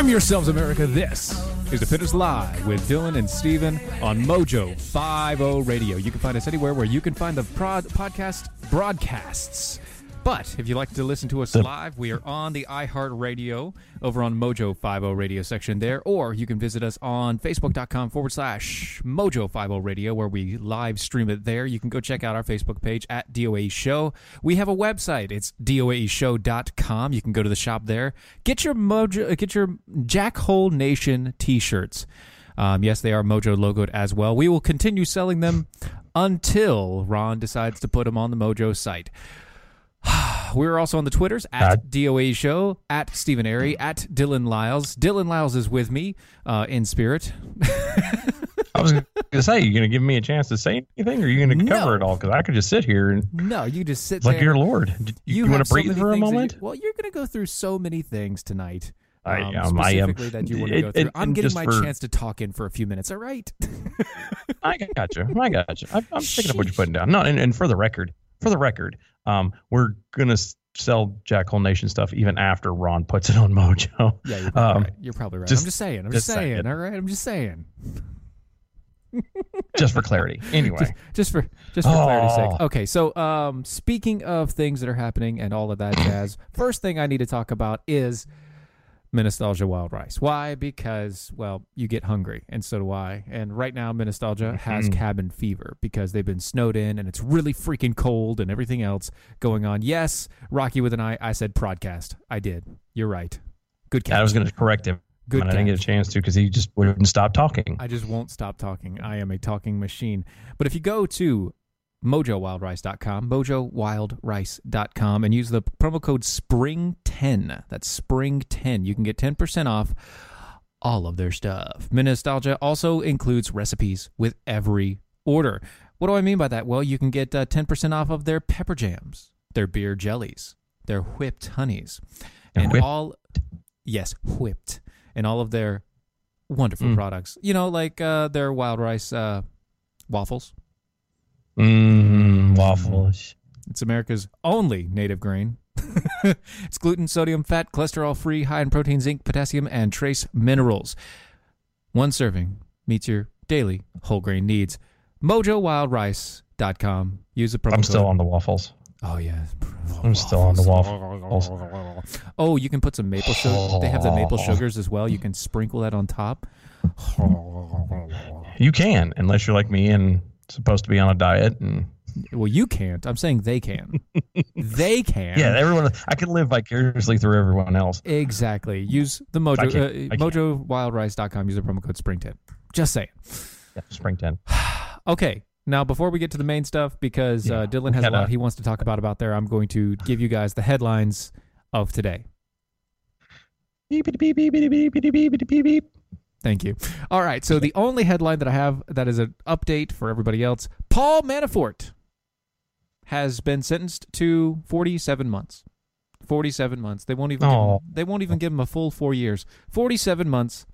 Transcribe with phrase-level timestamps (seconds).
[0.00, 0.86] Arm yourselves, America.
[0.86, 5.98] This is the Fitness Live with Dylan and Steven on Mojo 50 Radio.
[5.98, 9.78] You can find us anywhere where you can find the prod- podcast broadcasts.
[10.30, 14.22] But if you'd like to listen to us live, we are on the iHeartRadio over
[14.22, 19.02] on Mojo 50 Radio section there, or you can visit us on Facebook.com forward slash
[19.04, 21.66] Mojo 50 Radio, where we live stream it there.
[21.66, 24.14] You can go check out our Facebook page at DOA Show.
[24.40, 25.32] We have a website.
[25.32, 27.12] It's DOAShow.com.
[27.12, 28.14] You can go to the shop there.
[28.44, 32.06] Get your Mojo, uh, get your Jackhole Nation t-shirts.
[32.56, 34.36] Um, yes, they are Mojo logoed as well.
[34.36, 35.66] We will continue selling them
[36.14, 39.10] until Ron decides to put them on the Mojo site.
[40.54, 44.96] We're also on the Twitters at DOA Show, at Stephen Airy, at Dylan Lyles.
[44.96, 47.32] Dylan Lyles is with me uh, in spirit.
[48.74, 51.22] I was going to say, you going to give me a chance to say anything,
[51.22, 51.94] or are you going to cover No.
[51.94, 52.16] it all?
[52.16, 54.92] Because I could just sit here and No, you just sit like your Lord.
[55.24, 56.56] You, have want to so breathe for a that you- moment?
[56.60, 58.92] well, you're going to go through so many things tonight.
[59.24, 61.00] I- um, um, I am- specifically that you want to go through.
[61.02, 63.10] it- I'm getting my for- chance to talk in for a few minutes.
[63.10, 63.52] All right.
[64.62, 65.26] I got you.
[65.40, 65.88] I got you.
[65.92, 67.10] I, I'm picking up what you're putting down.
[67.10, 68.96] No, and, and for the record, for the record,
[69.26, 70.36] um, we're gonna
[70.76, 74.18] sell Jack Hole Nation stuff even after Ron puts it on Mojo.
[74.24, 74.92] Yeah, you're probably Um, right.
[75.00, 75.48] You're probably right.
[75.48, 75.98] just- I'm just saying.
[76.00, 76.54] I'm just, just saying.
[76.54, 76.66] saying.
[76.66, 76.94] All right.
[76.94, 77.64] I'm just saying.
[79.76, 80.40] just for clarity.
[80.52, 81.42] Anyway, just for
[81.74, 82.50] just for clarity's sake.
[82.60, 82.64] Oh.
[82.66, 86.82] Okay, so um, speaking of things that are happening and all of that jazz, first
[86.82, 88.26] thing I need to talk about is
[89.12, 90.20] Nostalgia Wild Rice.
[90.20, 90.54] Why?
[90.54, 93.24] Because well, you get hungry, and so do I.
[93.28, 94.92] And right now, Nostalgia has Mhm.
[94.92, 99.10] cabin fever because they've been snowed in, and it's really freaking cold, and everything else
[99.40, 99.82] going on.
[99.82, 101.18] Yes, Rocky with an I.
[101.20, 102.14] I said podcast.
[102.30, 102.64] I did.
[102.94, 103.38] You're right.
[103.90, 104.14] Good catch.
[104.18, 106.48] I was going to correct him, Good I didn't get a chance to because he
[106.48, 107.76] just wouldn't stop talking.
[107.80, 109.00] I just won't stop talking.
[109.00, 110.24] I am a talking machine.
[110.58, 111.52] But if you go to
[112.04, 119.94] mojowildrice.com, mojowildrice.com, and use the promo code SPRING10, that's SPRING10, you can get 10% off
[120.82, 121.88] all of their stuff.
[121.92, 125.60] Nostalgia also includes recipes with every order.
[125.98, 126.66] What do I mean by that?
[126.66, 130.56] Well, you can get uh, 10% off of their pepper jams, their beer jellies,
[130.86, 132.00] their whipped honeys,
[132.54, 132.82] and Whipped?
[132.84, 133.14] all,
[133.84, 134.80] yes, whipped,
[135.14, 135.82] and all of their
[136.48, 136.94] wonderful Mm.
[136.94, 137.36] products.
[137.42, 139.42] You know, like uh, their wild rice uh,
[140.08, 140.54] waffles.
[141.58, 143.16] Mmm, waffles.
[143.16, 143.34] Mm.
[143.70, 145.56] It's America's only native grain.
[146.24, 150.96] it's gluten, sodium, fat, cholesterol free, high in protein, zinc, potassium, and trace minerals.
[151.92, 154.78] One serving meets your daily whole grain needs.
[155.22, 157.18] MojoWildRice.com.
[157.34, 158.10] Use the promo I'm still code.
[158.10, 158.72] on the waffles.
[159.02, 159.46] Oh yeah,
[160.04, 161.50] I'm still on the waffles.
[162.38, 163.78] Oh, you can put some maple sugar.
[163.80, 165.08] They have the maple sugars as well.
[165.08, 166.46] You can sprinkle that on top.
[168.58, 171.58] You can, unless you're like me and supposed to be on a diet.
[171.60, 171.86] And
[172.32, 173.06] Well, you can't.
[173.06, 174.00] I'm saying they can.
[174.56, 175.38] they can.
[175.38, 175.90] yeah, everyone.
[176.08, 178.02] I can live vicariously through everyone else.
[178.04, 178.80] Exactly.
[178.80, 181.48] Use the Mojo uh, MojoWildRice.com.
[181.48, 182.34] Use the promo code Spring10.
[182.72, 183.08] Just saying.
[183.76, 184.38] Yeah, spring ten.
[185.06, 185.42] Okay.
[185.66, 188.36] Now, before we get to the main stuff, because uh, Dylan has a lot he
[188.36, 191.30] wants to talk about about there, I'm going to give you guys the headlines
[191.72, 192.24] of today.
[193.88, 195.84] Beep, beep, beep, beep, beep, beep, beep, beep, beep, beep.
[196.42, 196.76] Thank you.
[197.10, 197.44] All right.
[197.44, 201.22] So the only headline that I have that is an update for everybody else: Paul
[201.22, 201.92] Manafort
[203.06, 205.64] has been sentenced to 47 months.
[206.24, 207.04] 47 months.
[207.04, 209.44] They won't even give him, they won't even give him a full four years.
[209.70, 210.66] 47 months.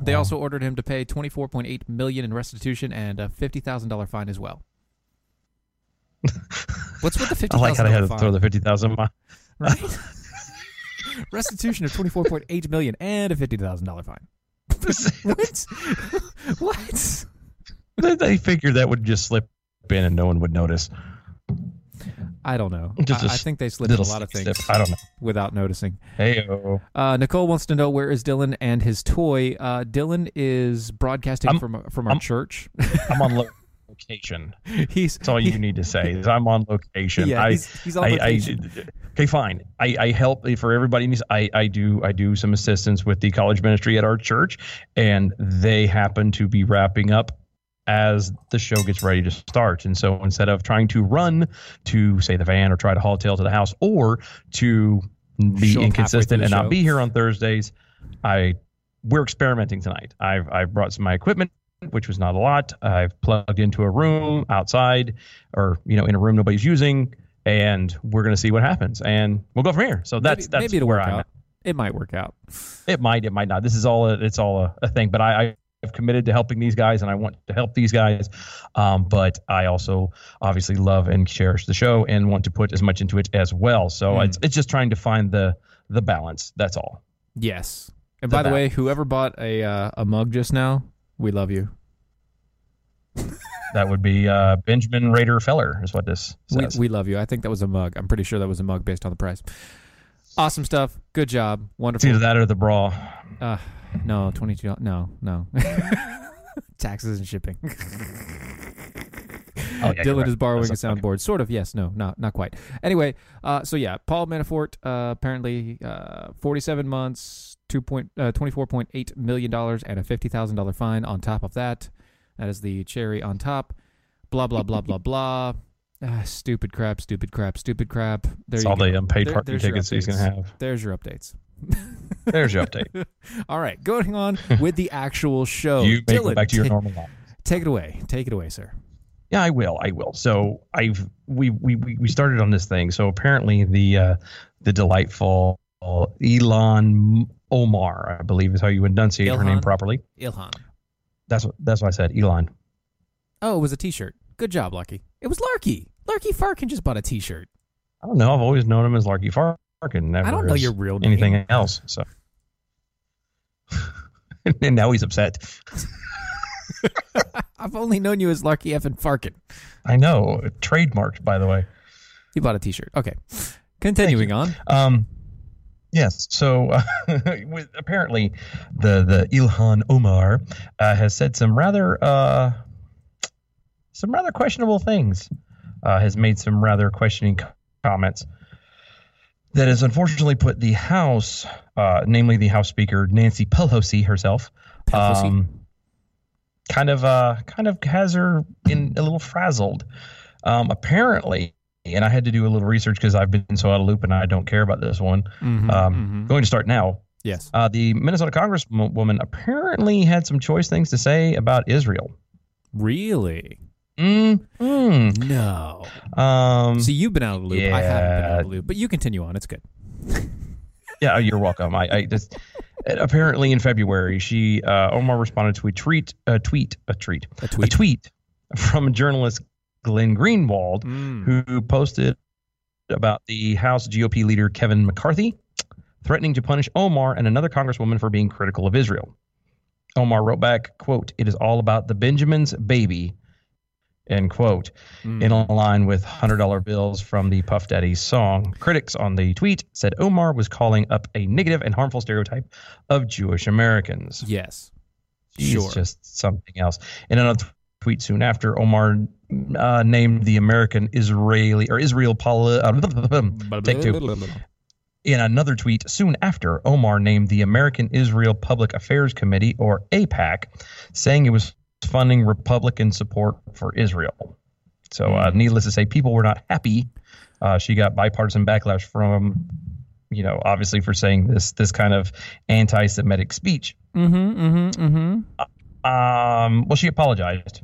[0.00, 4.40] They also ordered him to pay 24.8 million in restitution and a $50,000 fine as
[4.40, 4.62] well.
[7.02, 8.96] What's with the fifty I like how they had to throw the fifty thousand.
[9.58, 9.98] right?
[11.32, 14.28] Restitution of twenty four point eight million and a fifty thousand dollar fine.
[15.22, 15.64] what?
[16.58, 17.24] what?
[18.18, 19.48] they, figured that would just slip
[19.90, 20.90] in and no one would notice.
[22.44, 22.92] I don't know.
[23.04, 24.96] Just I, I think they slipped a lot of things I don't know.
[25.20, 25.98] without noticing.
[26.16, 26.44] Hey,
[26.94, 29.54] Uh, Nicole wants to know where is Dylan and his toy.
[29.60, 32.68] Uh, Dylan is broadcasting I'm- from from our I'm- church.
[33.08, 33.48] I'm on lo-
[33.92, 34.54] location.
[34.90, 36.12] he's That's all you need to say.
[36.12, 37.28] Is I'm on location.
[37.28, 38.70] Yeah, I, he's- he's on I, location.
[38.76, 38.80] I,
[39.12, 39.62] okay, fine.
[39.78, 41.06] I, I help for everybody.
[41.06, 44.58] needs- I, I do I do some assistance with the college ministry at our church,
[44.96, 47.38] and they happen to be wrapping up
[47.86, 49.84] as the show gets ready to start.
[49.84, 51.48] And so instead of trying to run
[51.86, 54.20] to say the van or try to haul tail to the house or
[54.52, 55.00] to
[55.38, 56.62] be halfway inconsistent and show.
[56.62, 57.72] not be here on Thursdays,
[58.22, 58.54] I
[59.04, 60.14] we're experimenting tonight.
[60.20, 61.50] I've I've brought some of my equipment,
[61.90, 62.72] which was not a lot.
[62.82, 65.14] I've plugged into a room outside,
[65.54, 67.14] or you know, in a room nobody's using,
[67.44, 70.02] and we're gonna see what happens, and we'll go from here.
[70.04, 71.20] So that's maybe, that's maybe it'll where work I'm out.
[71.20, 71.26] at.
[71.64, 72.34] It might work out.
[72.88, 73.62] It might, it might not.
[73.62, 75.10] This is all a, it's all a, a thing.
[75.10, 77.92] But I, I have committed to helping these guys, and I want to help these
[77.92, 78.28] guys.
[78.74, 82.82] Um, but I also obviously love and cherish the show, and want to put as
[82.82, 83.90] much into it as well.
[83.90, 84.24] So Mm.
[84.26, 85.56] it's it's just trying to find the
[85.88, 86.52] the balance.
[86.56, 87.02] That's all.
[87.36, 87.90] Yes.
[88.22, 90.82] And The by the way, whoever bought a uh, a mug just now,
[91.22, 91.68] we love you.
[93.74, 96.78] That would be uh, Benjamin Rader Feller, is what this We, says.
[96.78, 97.18] we love you.
[97.18, 97.94] I think that was a mug.
[97.96, 99.42] I'm pretty sure that was a mug based on the price.
[100.36, 100.98] Awesome stuff.
[101.14, 101.62] Good job.
[101.62, 102.08] it's Wonderful.
[102.10, 102.92] either that or the bra.
[103.40, 103.56] Uh,
[104.04, 104.74] no, twenty two.
[104.78, 105.46] No, no.
[106.78, 107.56] Taxes and shipping.
[107.62, 107.74] Oh, yeah,
[110.04, 110.28] Dylan right.
[110.28, 111.00] is borrowing a That's okay.
[111.00, 111.20] soundboard.
[111.20, 111.50] Sort of.
[111.50, 111.74] Yes.
[111.74, 111.92] No.
[111.94, 112.18] Not.
[112.18, 112.54] Not quite.
[112.82, 113.14] Anyway.
[113.44, 113.62] Uh.
[113.64, 113.98] So yeah.
[114.06, 114.76] Paul Manafort.
[114.82, 115.10] Uh.
[115.12, 115.78] Apparently.
[115.84, 116.28] Uh.
[116.40, 117.51] Forty seven months.
[117.72, 118.10] Two point.
[118.18, 118.32] Uh.
[118.32, 121.54] Twenty four point eight million dollars and a fifty thousand dollar fine on top of
[121.54, 121.88] that.
[122.36, 123.72] That is the cherry on top.
[124.30, 125.54] Blah blah blah blah blah.
[126.04, 127.00] Ah, stupid crap.
[127.00, 127.56] Stupid crap.
[127.56, 128.24] Stupid crap.
[128.24, 128.84] There It's you all go.
[128.90, 130.52] the unpaid There- parking tickets he's to have.
[130.58, 131.32] There's your updates.
[132.24, 133.06] There's your update.
[133.48, 135.82] All right, going on with the actual show.
[135.82, 137.08] you Dylan, go back to your ta- normal life.
[137.44, 138.00] Take it away.
[138.08, 138.72] Take it away, sir.
[139.30, 139.78] Yeah, I will.
[139.80, 140.12] I will.
[140.12, 142.90] So I've we we we we started on this thing.
[142.90, 144.16] So apparently the uh,
[144.60, 145.56] the delightful
[146.20, 150.00] Elon Omar, I believe is how you enunciate her name properly.
[150.18, 150.54] Ilhan.
[151.28, 152.12] That's what that's what I said.
[152.18, 152.50] Elon.
[153.42, 154.14] Oh, it was a T-shirt.
[154.38, 155.02] Good job, Lucky.
[155.20, 155.88] It was Larky.
[156.06, 157.48] Larky Farkin just bought a T-shirt.
[158.02, 158.34] I don't know.
[158.34, 159.58] I've always known him as Larky Farkin.
[159.94, 161.12] Never I don't know your real name.
[161.12, 161.80] anything else.
[161.86, 162.04] So.
[164.62, 165.38] and now he's upset.
[167.58, 169.34] I've only known you as Larky F and Farkin.
[169.84, 170.40] I know.
[170.60, 171.66] Trademarked, by the way.
[172.34, 172.88] You bought a T-shirt.
[172.96, 173.14] Okay.
[173.80, 174.56] Continuing on.
[174.66, 175.06] Um,
[175.92, 176.26] yes.
[176.30, 176.82] So uh,
[177.46, 178.32] with, apparently,
[178.74, 180.40] the the Ilhan Omar
[180.78, 182.52] uh, has said some rather uh,
[183.92, 185.28] some rather questionable things.
[185.82, 187.38] Uh, has made some rather questioning
[187.82, 188.24] comments.
[189.54, 191.44] That has unfortunately put the House,
[191.76, 194.50] uh, namely the House Speaker Nancy Pelosi herself,
[194.86, 195.24] Pelosi?
[195.24, 195.66] um,
[196.70, 199.84] kind of uh, kind of has her in a little frazzled.
[200.44, 203.80] Um, apparently, and I had to do a little research because I've been so out
[203.80, 205.24] of loop and I don't care about this one.
[205.40, 205.94] Mhm, Um,
[206.24, 206.28] mhm.
[206.28, 206.98] Going to start now.
[207.24, 207.50] Yes.
[207.54, 212.10] Uh, the Minnesota Congresswoman apparently had some choice things to say about Israel.
[212.72, 213.58] Really?
[213.98, 215.18] Mm, mm.
[215.28, 215.84] No.
[216.20, 217.72] Um, See, you've been out of the loop.
[217.72, 218.38] I haven't been out yeah.
[218.38, 219.36] of the loop, but you continue on.
[219.36, 219.60] It's good.
[221.00, 221.74] yeah, you're welcome.
[221.74, 222.36] I, I just
[222.86, 227.48] apparently in February, she uh, Omar responded to a tweet, a tweet, a tweet, A
[227.48, 227.66] tweet.
[227.66, 228.10] a tweet
[228.56, 229.42] from a journalist
[229.84, 231.24] Glenn Greenwald, Mm.
[231.46, 232.16] who posted
[232.88, 235.34] about the House GOP leader Kevin McCarthy
[236.04, 239.16] threatening to punish Omar and another congresswoman for being critical of Israel.
[239.96, 243.14] Omar wrote back, quote, it is all about the Benjamin's baby,
[244.08, 244.72] end quote,
[245.04, 245.22] Mm.
[245.22, 248.52] in line with $100 bills from the Puff Daddy song.
[248.58, 252.52] Critics on the tweet said Omar was calling up a negative and harmful stereotype
[252.88, 254.24] of Jewish Americans.
[254.26, 254.70] Yes.
[255.38, 255.70] She's Sure.
[255.70, 256.78] just something else.
[257.08, 257.44] In another
[257.82, 258.96] tweet soon after, Omar
[259.56, 262.72] uh, named the American Israeli or Israel poli- uh,
[263.64, 264.16] take two.
[265.04, 270.44] In another tweet soon after, Omar named the American Israel Public Affairs Committee or AIPAC,
[270.92, 274.38] saying it was funding Republican support for Israel.
[274.92, 276.86] So, uh, needless to say, people were not happy.
[277.40, 279.48] Uh, she got bipartisan backlash from,
[280.08, 282.12] you know, obviously for saying this this kind of
[282.48, 283.76] anti-Semitic speech.
[283.96, 284.14] Mm-hmm.
[284.14, 284.84] Mm-hmm.
[284.84, 285.90] Mm-hmm.
[285.90, 287.62] Um, well, she apologized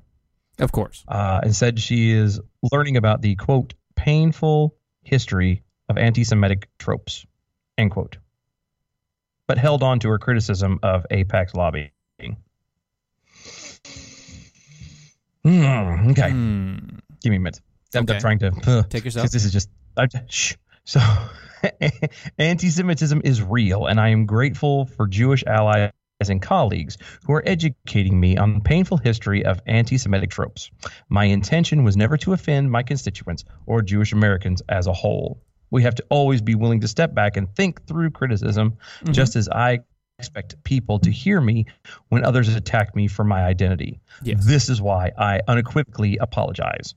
[0.61, 1.05] Of course.
[1.09, 2.41] uh, and said she is
[2.73, 7.25] learning about the quote painful history of anti-Semitic tropes
[7.77, 8.19] end quote,
[9.47, 11.91] but held on to her criticism of AIPAC's lobbying.
[15.45, 16.77] Hmm, okay, Hmm.
[17.23, 17.61] give me a minute.
[17.95, 18.19] I'm, Okay.
[18.19, 19.23] Trying to uh, Take yourself.
[19.25, 20.55] because this is just I, shh.
[20.85, 21.01] So,
[22.39, 25.93] anti-Semitism is real, and I am grateful for Jewish allies
[26.29, 30.69] and colleagues who are educating me on the painful history of anti-Semitic tropes.
[31.09, 35.41] My intention was never to offend my constituents or Jewish Americans as a whole.
[35.71, 39.13] We have to always be willing to step back and think through criticism, mm-hmm.
[39.13, 39.81] just as I
[40.19, 41.67] expect people to hear me
[42.09, 44.01] when others attack me for my identity.
[44.25, 44.45] Yes.
[44.45, 46.97] This is why I unequivocally apologize.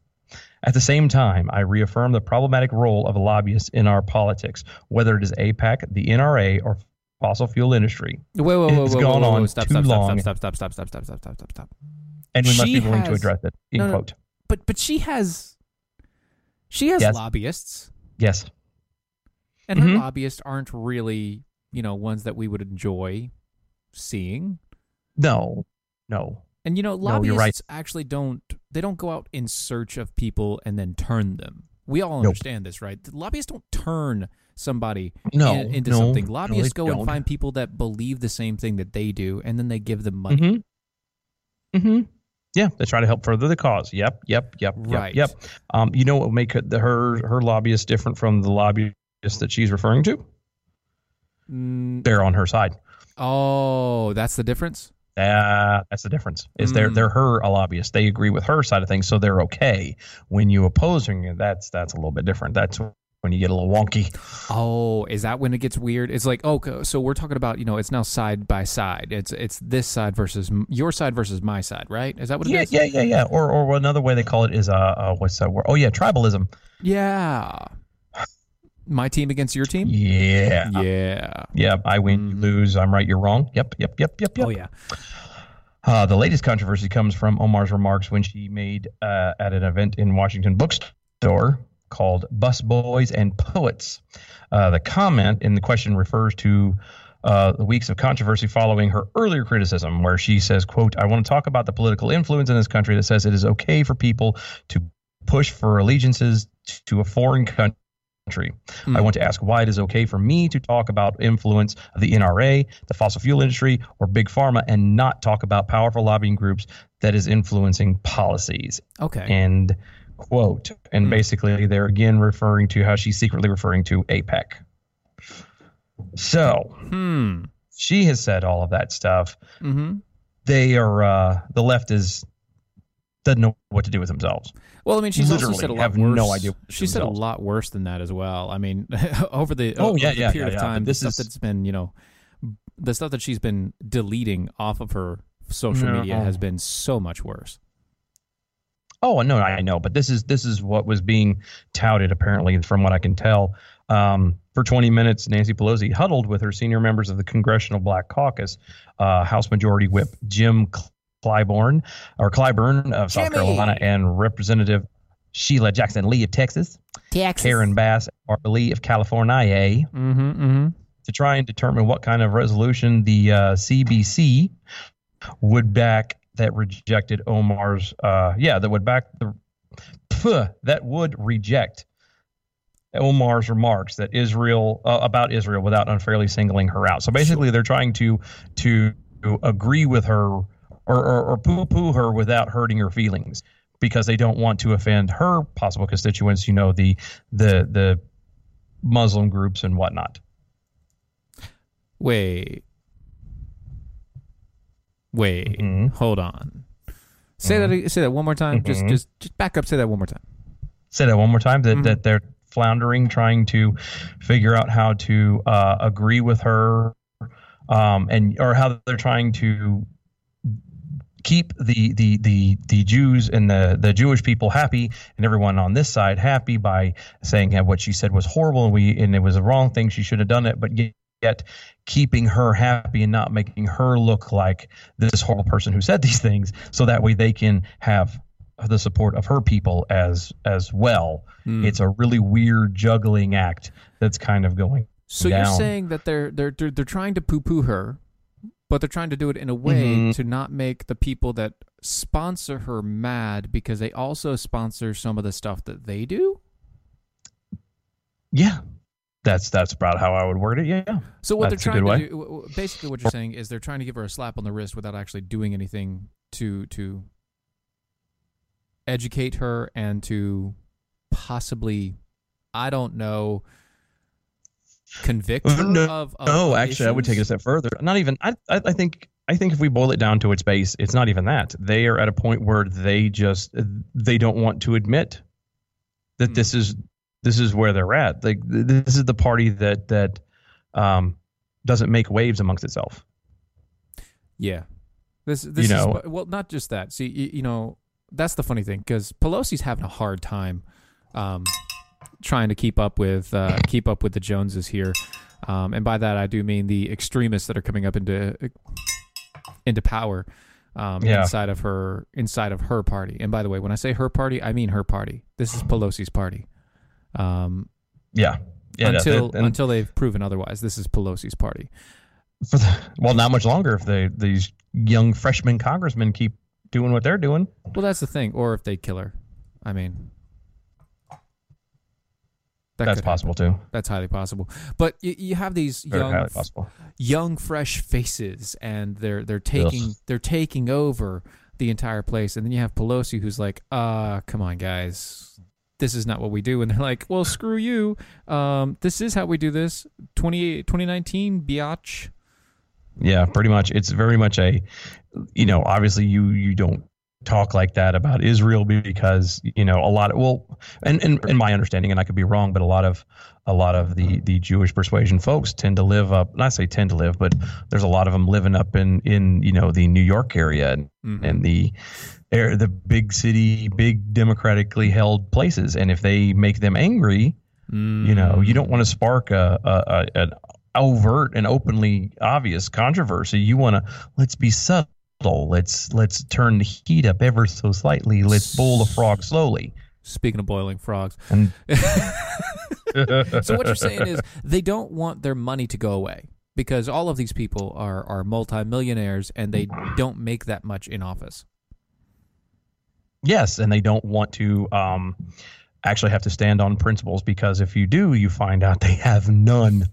[0.63, 5.15] At the same time, I reaffirm the problematic role of lobbyists in our politics, whether
[5.15, 6.77] it is AIPAC, the NRA, or
[7.21, 8.19] fossil fuel industry.
[8.35, 10.19] Wait, wait, wait, It's wait, gone wait, wait, on wait, stop, too stop, stop, long.
[10.19, 11.75] stop, stop, stop, stop, stop, stop, stop, stop, stop,
[12.35, 13.53] And we must be willing to address it.
[13.71, 13.93] End No, no.
[13.93, 14.13] quote.
[14.49, 15.55] But but she has
[16.67, 17.15] she has Yes.
[17.15, 18.45] lobbyists, Yes.
[19.69, 19.99] and her Mhm.
[19.99, 23.31] lobbyists aren't really you know ones that we would enjoy
[23.93, 24.59] seeing.
[25.15, 25.65] No.
[26.09, 26.43] No.
[26.65, 27.61] And you know, No, lobbyists right.
[27.69, 31.63] actually don't they don't go out in search of people and then turn them.
[31.91, 32.29] We all Nope.
[32.29, 33.01] understand this, right?
[33.03, 36.25] The lobbyists don't turn somebody No, in- into no, something.
[36.27, 37.05] Lobbyists they go and don't.
[37.05, 40.15] find people that believe the same thing that they do, and then they give them
[40.15, 40.63] money.
[41.75, 41.77] Mm-hmm.
[41.77, 42.01] Mm-hmm.
[42.55, 43.93] Yeah, they try to help further the cause.
[43.93, 45.15] Yep, yep, yep, Right.
[45.15, 45.49] yep, yep.
[45.73, 48.95] Um, you know what would make it, her her lobbyist different from the lobbyist
[49.39, 50.25] that she's referring to?
[51.49, 52.77] Mm, They're on her side.
[53.17, 54.91] oh, that's the difference.
[55.17, 56.47] Uh, that's the difference.
[56.57, 56.95] Is they're Mm.
[56.95, 57.93] they're her a lobbyist.
[57.93, 59.97] They agree with her side of things, so they're okay.
[60.29, 62.53] When you opposing it, that's that's a little bit different.
[62.53, 64.09] That's when you get a little wonky.
[64.49, 66.09] Oh, is that when it gets weird?
[66.09, 69.09] It's like, oh, so we're talking about, you know, it's now side by side.
[69.11, 72.17] It's it's this side versus your side versus my side, right?
[72.17, 72.71] Is that what it Yeah, is?
[72.71, 73.23] yeah, yeah, yeah.
[73.29, 75.65] Or or another way they call it is uh, uh what's that word?
[75.67, 76.51] Oh yeah, tribalism.
[76.81, 77.57] Yeah.
[78.87, 79.87] My team against your team?
[79.89, 80.69] Yeah.
[80.81, 81.45] Yeah.
[81.53, 82.75] Yeah, I win, you lose.
[82.75, 83.49] I'm right, you're wrong.
[83.53, 84.47] Yep, yep, yep, yep, yep.
[84.47, 84.67] Oh yeah.
[85.83, 89.95] Uh, the latest controversy comes from Omar's remarks when she made uh, at an event
[89.97, 91.59] in Washington bookstore
[91.89, 94.01] called "Busboys and Poets."
[94.51, 96.75] Uh, the comment in the question refers to
[97.23, 101.25] uh, the weeks of controversy following her earlier criticism, where she says, "quote I want
[101.25, 103.95] to talk about the political influence in this country that says it is okay for
[103.95, 104.37] people
[104.69, 104.83] to
[105.25, 106.47] push for allegiances
[106.85, 107.75] to a foreign country."
[108.97, 112.01] I want to ask why it is okay for me to talk about influence of
[112.01, 116.35] the NRA, the fossil fuel industry, or big pharma, and not talk about powerful lobbying
[116.35, 116.67] groups
[117.01, 118.79] that is influencing policies.
[118.99, 119.25] Okay.
[119.27, 119.75] And
[120.17, 120.71] quote.
[120.91, 124.53] And basically, they're again referring to how she's secretly referring to AIPAC.
[126.15, 127.43] So hmm.
[127.75, 129.37] she has said all of that stuff.
[129.59, 129.97] Mm-hmm.
[130.45, 132.25] They are uh, the left is
[133.23, 134.51] doesn't know what to do with themselves.
[134.85, 136.15] Well, I mean, she's also Literally said a lot have worse.
[136.15, 138.49] no idea She said a lot worse than that as well.
[138.49, 138.87] I mean,
[139.31, 141.37] over the Oh, over yeah, the yeah, period yeah, of time, this stuff is- that's
[141.37, 141.93] been, you know,
[142.77, 145.99] the stuff that she's been deleting off of her social No.
[145.99, 147.59] media has been so much worse.
[149.03, 151.41] Oh no, I know, but this is this is what was being
[151.73, 153.55] touted apparently, from what I can tell.
[153.89, 158.09] Um, for 20 minutes, Nancy Pelosi huddled with her senior members of the Congressional Black
[158.09, 158.57] Caucus,
[158.99, 160.67] uh, House Majority Whip Jim
[161.23, 161.81] Clyburn
[162.17, 163.35] or Clyburn of South Jimmy!
[163.35, 164.85] Carolina and Representative
[165.31, 166.77] Sheila Jackson Lee of Texas,
[167.43, 170.19] Karen Bass Barbara Lee of California, Mm-hmm.
[170.31, 170.67] Mm-hmm.
[171.05, 174.49] to try and determine what kind of resolution the uh, CBC
[175.39, 179.33] would back that rejected Omar's, uh, yeah, that would back the,
[180.09, 181.85] ph, that would reject
[182.93, 187.03] Omar's remarks that Israel uh, about Israel without unfairly singling her out.
[187.03, 188.19] So basically, they're trying to
[188.57, 188.93] to
[189.43, 190.41] agree with her
[190.87, 193.43] or, or, or poo-poo her without hurting her feelings
[193.79, 196.47] because they don't want to offend her possible constituents.
[196.47, 196.95] You know, the
[197.31, 197.99] the the
[198.83, 200.19] Muslim groups and whatnot.
[201.99, 202.63] Wait.
[205.13, 205.59] Wait.
[205.59, 205.93] Mhm.
[205.95, 206.63] Hold on.
[207.37, 207.91] Say that.
[207.91, 208.63] Say that one more time.
[208.63, 208.89] Just, Mhm.
[208.89, 209.65] just, just back up.
[209.65, 210.21] Say that one more time.
[210.89, 211.61] Say that one more time.
[211.63, 213.75] That that they're floundering, trying to
[214.19, 216.93] figure out how to uh, agree with her,
[217.69, 219.85] um, and or how they're trying to
[221.23, 225.73] keep the the the the Jews and the the Jewish people happy and everyone on
[225.73, 229.19] this side happy by saying that what she said was horrible and we and it
[229.19, 229.89] was the wrong thing.
[229.89, 231.43] She should have done it but yet, yet
[231.85, 236.19] keeping her happy and not making her look like this horrible person who said these
[236.19, 238.19] things so that way they can have
[238.67, 241.23] the support of her people as as well.
[241.43, 241.65] Hmm.
[241.65, 246.31] it's a really weird juggling act that's kind of going So you're saying that they're
[246.31, 247.97] they're they're, they're trying to poo-poo her,
[248.71, 250.15] but they're trying to do it in a way Mhm.
[250.15, 255.25] to not make the people that sponsor her mad because they also sponsor some of
[255.25, 256.39] the stuff that they do.
[258.31, 258.59] yeah
[259.25, 262.07] that's that's about how i would word it yeah So what That's they're trying to
[262.09, 264.53] do, basically, what you're saying is they're trying to give her a slap on the
[264.53, 267.03] wrist without actually doing anything to to
[268.87, 270.55] educate her and to
[271.11, 271.95] possibly,
[272.53, 273.43] I don't know,
[275.03, 277.69] convict her no, of, of no, actually, I would take it a step further.
[277.81, 278.17] Not even.
[278.21, 279.07] I, I, I think.
[279.27, 281.55] I think if we boil it down to its base, it's not even that.
[281.57, 283.55] They are at a point where they just
[283.95, 285.21] they don't want to admit
[286.17, 286.33] that Hmm.
[286.33, 286.75] this is
[287.23, 288.23] this is where they're at.
[288.23, 290.19] Like this is the party that that
[290.73, 291.17] um,
[291.65, 293.05] doesn't make waves amongst itself.
[294.37, 294.63] Yeah.
[295.25, 296.91] This this You know- is well not just that.
[296.91, 297.77] See you, you know
[298.11, 300.63] that's the funny thing cuz Pelosi's having a hard time
[301.15, 301.45] um
[302.21, 304.93] trying to keep up with uh keep up with the Joneses here.
[305.47, 308.35] Um and by that I do mean the extremists that are coming up into
[309.65, 310.25] into power
[310.75, 311.21] um Yeah.
[311.21, 313.17] inside of her inside of her party.
[313.19, 315.23] And by the way, when I say her party, I mean her party.
[315.37, 316.47] This is Pelosi's party.
[317.15, 317.69] Um
[318.13, 318.37] Yeah.
[318.77, 318.89] Yeah.
[318.89, 320.61] until and until they've proven otherwise.
[320.61, 321.69] This is Pelosi's party.
[322.49, 326.33] for the, well, not much longer if they these young freshman congressmen keep
[326.71, 327.47] doing what they're doing.
[327.75, 328.31] Well, that's the thing.
[328.33, 329.13] Or if they kill her,
[329.65, 330.09] I mean,
[332.85, 333.53] that That's possible happen.
[333.55, 333.59] too.
[333.71, 334.49] That's highly possible.
[334.77, 336.27] But you, you have these Very young,
[336.97, 339.95] young, fresh faces, and they're they're taking Ugh.
[340.07, 341.23] they're taking over
[341.57, 342.35] the entire place.
[342.37, 345.39] And then you have Pelosi, who's like, "Uh, come on, guys."
[345.79, 347.97] This is not what we do, and they're like, "Well, screw you.
[348.27, 352.09] Um, this is how we do this." 20, 2019, biatch.
[352.99, 353.71] Yeah, pretty much.
[353.71, 354.61] It's very much a,
[355.33, 356.83] you know, obviously you you don't
[357.23, 361.37] talk like that about Israel because you know a lot of well, and and in
[361.37, 363.05] my understanding, and I could be wrong, but a lot of
[363.45, 366.35] a lot of the the Jewish persuasion folks tend to live up.
[366.35, 367.33] Not say tend to live, but
[367.69, 370.73] there's a lot of them living up in in you know the New York area
[370.73, 371.23] and, Mhm.
[371.23, 371.73] and the
[372.31, 377.35] air the big city, big democratically held places, and if they make them angry,
[377.71, 379.83] you know you don't want to spark a, a,
[380.15, 380.31] a an
[380.75, 383.83] overt and openly obvious controversy you want to
[384.17, 384.89] let's be subtle
[385.29, 388.23] let's let's turn the heat up ever so slightly.
[388.23, 389.73] Let's boil the frog slowly.
[390.03, 395.67] Speaking of boiling frogs, and so what you're saying is they don't want their money
[395.67, 400.45] to go away because all of these people are are multimillionaires and they don't make
[400.45, 401.45] that much in office.
[403.23, 405.15] yes and they don't want to um
[405.83, 409.29] actually have to stand on principles because if you do you find out they have
[409.29, 409.85] none.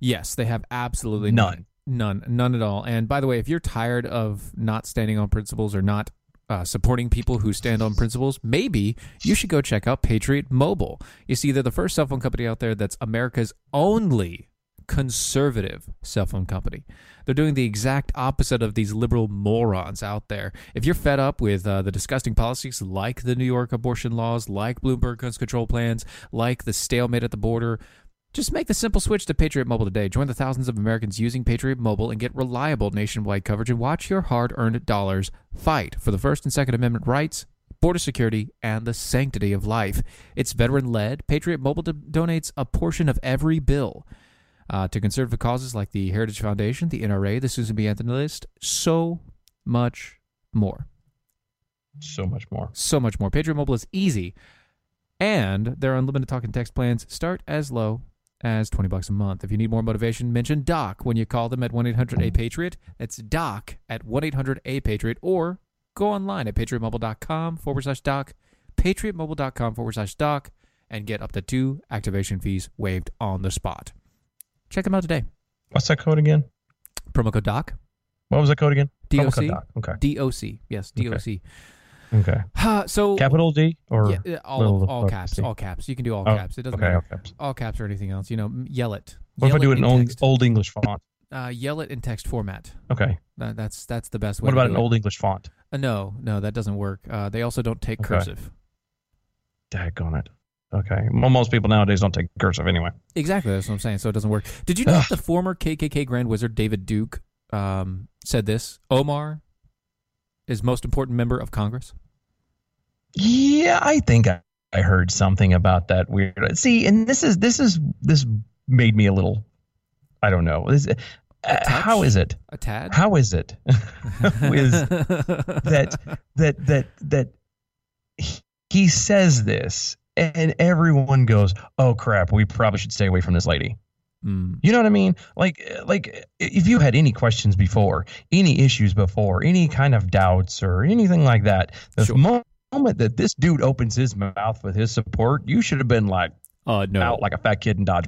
[0.00, 1.50] Yes, they have absolutely None.
[1.54, 2.82] none, none none at all.
[2.84, 6.10] And by the way, if you're tired of not standing on principles or not
[6.48, 11.00] uh, supporting people who stand on principles, maybe you should go check out Patriot Mobile.
[11.26, 14.48] You see, they're the first cell phone company out there that's America's only
[14.86, 16.84] conservative cell phone company.
[17.24, 20.52] They're doing the exact opposite of these liberal morons out there.
[20.74, 24.48] If you're fed up with uh, the disgusting policies like the New York abortion laws,
[24.48, 27.78] like Bloomberg guns control plans, like the stalemate at the border,
[28.32, 30.08] just make the simple switch to Patriot Mobile today.
[30.08, 34.08] Join the thousands of Americans using Patriot Mobile and get reliable nationwide coverage and watch
[34.08, 37.44] your hard earned dollars fight for the First and Second Amendment rights,
[37.80, 40.02] border security, and the sanctity of life.
[40.34, 41.26] It's veteran led.
[41.26, 44.06] Patriot Mobile do- donates a portion of every bill
[44.70, 47.86] uh, to conservative causes like the Heritage Foundation, the NRA, the Susan B.
[47.86, 49.20] Anthony List, so
[49.64, 50.18] much
[50.52, 50.86] more
[52.00, 53.30] so much more so much more.
[53.30, 54.34] Patriot Mobile is easy,
[55.20, 58.00] and their unlimited talk and text plans start as low
[58.42, 59.44] as 20 bucks a month.
[59.44, 62.74] If you need more motivation, mention Doc when you call them at 1-800-A-PATRIOT.
[62.98, 65.60] That's Doc at 1-800-A-PATRIOT, or
[65.94, 68.34] go online at patriotmobile.com forward slash Doc,
[68.76, 70.50] patriotmobile.com forward slash Doc,
[70.90, 73.92] and get up to two activation fees waived on the spot.
[74.70, 75.24] Check them out today.
[75.70, 76.44] what's that code again
[77.12, 77.74] Promo code DOC,
[78.28, 79.66] what was that code again DOC, code doc.
[79.76, 80.60] okay D-O-C.
[80.68, 81.40] Yes, D-O-C.
[81.44, 81.50] okay
[82.56, 85.88] Ha, so capital d or yeah, all all caps, all caps.
[85.88, 86.58] You can do all Oh, caps.
[86.58, 86.96] It doesn't okay matter.
[87.10, 87.34] all caps.
[87.38, 88.30] All caps or anything else.
[88.30, 89.16] You know, yell it.
[89.36, 91.00] what if i do it in old, old english font
[91.32, 92.72] Uh, yell it in text format.
[92.90, 94.46] okay That, that's that's the best way.
[94.46, 94.78] what about an it.
[94.78, 97.00] old english font Uh, no, no, that doesn't work.
[97.08, 98.08] Uh, they also don't take Okay.
[98.08, 98.50] cursive.
[99.70, 100.28] Daggone it.
[100.74, 101.08] Okay.
[101.12, 102.90] Well, most people nowadays don't take cursive anyway.
[103.14, 103.98] Exactly, that's what I'm saying.
[103.98, 104.44] So it doesn't work.
[104.66, 107.20] Did you know that the former KKK Grand Wizard David Duke
[107.52, 108.80] um, said this?
[108.90, 109.42] Omar
[110.46, 111.92] is most important member of Congress.
[113.14, 114.40] Yeah, I think I,
[114.72, 116.56] I heard something about that weird.
[116.58, 118.24] See, and this is this is this
[118.68, 119.44] made me a little.
[120.22, 120.66] I don't know.
[120.68, 120.94] This, uh,
[121.66, 122.36] how is it?
[122.50, 122.94] A tad.
[122.94, 123.56] How is it?
[123.66, 125.98] is that
[126.36, 127.28] that that that
[128.16, 133.46] he- says this and everyone goes, "Oh crap, we probably should stay away from this
[133.46, 133.76] lady."
[134.24, 134.60] Mm.
[134.62, 135.16] You know what I mean?
[135.36, 140.62] Like, like if you had any questions before, any issues before, any kind of doubts
[140.62, 142.16] or anything like that, the Sure.
[142.16, 146.06] mo- moment that this dude opens his mouth with his support, you should have been
[146.06, 146.32] like
[146.66, 147.02] Uh, no.
[147.02, 148.06] out like a fat kid in Dodge.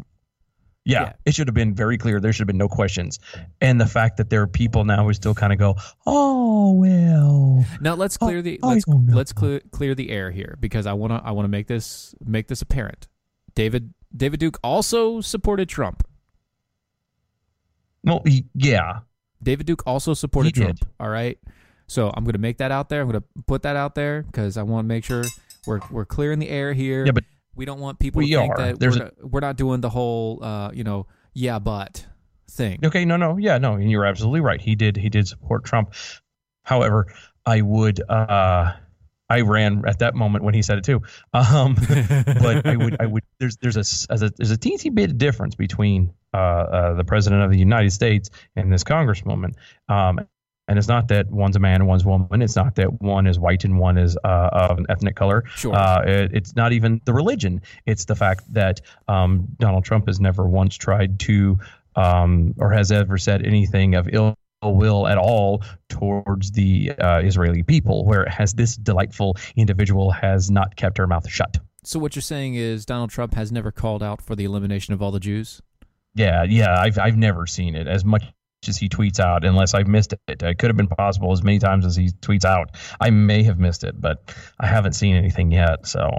[0.87, 1.12] Yeah, Yeah.
[1.24, 2.20] it should have been very clear.
[2.20, 3.18] There should have been no questions.
[3.61, 7.64] And the fact that there are people now who still kind of go, "Oh well."
[7.81, 11.27] Now let's clear the let's let's clear clear the air here because I want to
[11.27, 13.09] I want to make this make this apparent.
[13.55, 16.07] David David Duke also supported Trump.
[18.03, 19.00] Well, he- yeah,
[19.42, 20.55] David Duke also supported.
[20.55, 20.79] Trump.
[21.00, 21.38] All right,
[21.87, 23.01] so I'm going to make that out there.
[23.03, 25.25] I'm going to put that out there because I want to make sure
[25.66, 27.05] we're we're clearing the air here.
[27.05, 28.57] yeah, but we don't want people We think are.
[28.59, 32.07] that There's we're, not, we're not doing the whole uh, you know yeah but
[32.51, 32.81] thing.
[32.85, 34.61] Okay, no, no, yeah, no, and you're absolutely right.
[34.61, 35.94] He did, he did support Trump.
[36.62, 37.07] However,
[37.44, 38.73] I would, uh,
[39.29, 41.03] I ran at that moment when he said it too.
[41.33, 43.23] Um, but I would, I would.
[43.38, 47.05] There's, there's a, as a, there's a teensy bit of difference between uh, uh, the
[47.05, 49.55] president of the United States and this congresswoman.
[49.88, 50.20] Um,
[50.68, 52.42] and it's not that one's a man and one's a woman.
[52.42, 55.44] It's not that one is white and one is uh, of an ethnic color.
[55.57, 55.74] Sure.
[55.74, 57.62] Uh, it, it's not even the religion.
[57.87, 61.59] It's the fact that um, Donald Trump has never once tried to
[61.96, 67.62] um, or has ever said anything of ill will at all towards the uh, Israeli
[67.62, 71.59] people, whereas this delightful individual has not kept her mouth shut.
[71.83, 75.03] So what you're saying is Donald Trump has never called out for the elimination of
[75.03, 75.61] all the Jews.
[76.14, 78.24] Yeah, yeah, I've I've never seen it as much
[78.68, 80.42] as he tweets out, unless I've missed it.
[80.42, 82.70] It could have been possible as many times as he tweets out.
[83.00, 85.87] I may have missed it, but I haven't seen anything yet.
[85.87, 86.11] So,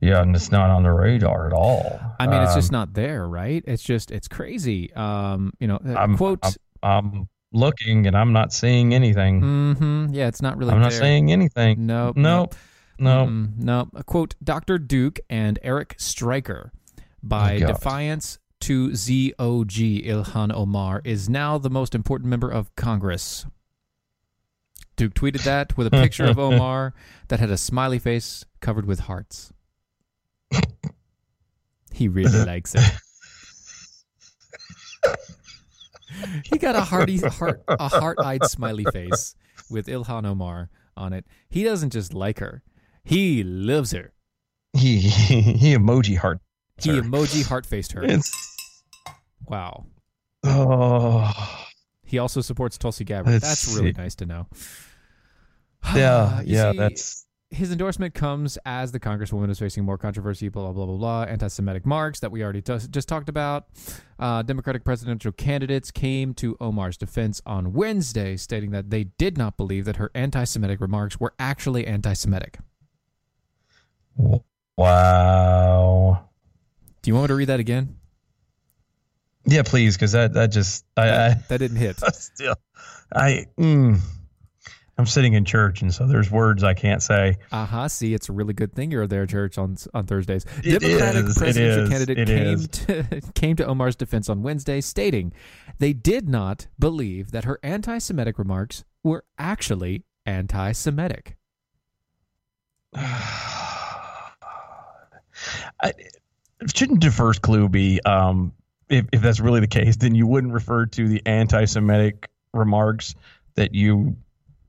[0.00, 2.00] yeah, and it's not on the radar at all.
[2.20, 3.64] I mean, it's Um, just not there, right?
[3.66, 4.92] It's just it's crazy.
[4.94, 6.38] Um, you know, uh, I'm, quote.
[6.42, 9.40] I'm, I'm looking and I'm not seeing anything.
[9.40, 10.06] Mm-hmm.
[10.14, 10.72] yeah, it's not really.
[10.72, 11.00] I'm not there.
[11.00, 11.86] saying anything.
[11.86, 12.16] Nope.
[12.16, 12.54] Nope.
[13.00, 13.26] No.
[13.26, 13.88] Mm, no.
[13.94, 14.78] A quote Dr.
[14.78, 16.72] Duke and Eric Striker
[17.22, 23.46] by Oh, defiance to ZOG Ilhan Omar is now the most important member of Congress.
[24.96, 26.92] Duke tweeted that with a picture of Omar
[27.28, 29.52] that had a smiley face covered with hearts.
[31.92, 32.84] He really likes it.
[36.44, 39.34] he got a hearty heart a heart-eyed smiley face
[39.70, 41.24] with Ilhan Omar on it.
[41.48, 42.62] He doesn't just like her.
[43.04, 44.12] He loves her.
[44.74, 46.40] He he emoji heart.
[46.80, 48.04] He emoji heart faced her.
[48.04, 48.47] It's
[49.48, 49.86] Wow.
[50.44, 51.64] oh
[52.04, 53.32] He also supports Tulsi Gabbard.
[53.32, 54.00] Let's That's really see.
[54.00, 54.46] nice to know.
[55.94, 60.64] yeah yeah see, that's his endorsement comes as the congresswoman is facing more controversy, blah,
[60.64, 61.22] blah, blah, blah, blah.
[61.22, 63.66] Anti Semitic marks that we already just just talked about.
[64.18, 69.56] Uh, Democratic presidential candidates came to Omar's defense on Wednesday, stating that they did not
[69.56, 72.58] believe that her anti Semitic remarks were actually anti Semitic.
[74.76, 76.28] wow.
[77.00, 77.96] Do you want me to read that again?
[79.44, 81.98] Yeah, please, because that that just I, I That didn't hit.
[82.14, 82.56] still
[83.12, 83.98] I mm,
[84.98, 87.36] I'm sitting in church and so there's words I can't say.
[87.52, 87.88] Uh huh.
[87.88, 90.44] See, it's a really good thing you're there, church, on on Thursdays.
[90.64, 92.68] It Democratic is, presidential is, candidate came is.
[92.68, 95.32] to came to Omar's defense on Wednesday, stating
[95.78, 101.36] they did not believe that her anti-Semitic remarks were actually anti-Semitic.
[105.80, 105.92] I,
[106.74, 108.52] shouldn't the first clue be um,
[108.88, 113.14] if, if that's really the case, then you wouldn't refer to the anti Semitic remarks
[113.54, 114.16] that you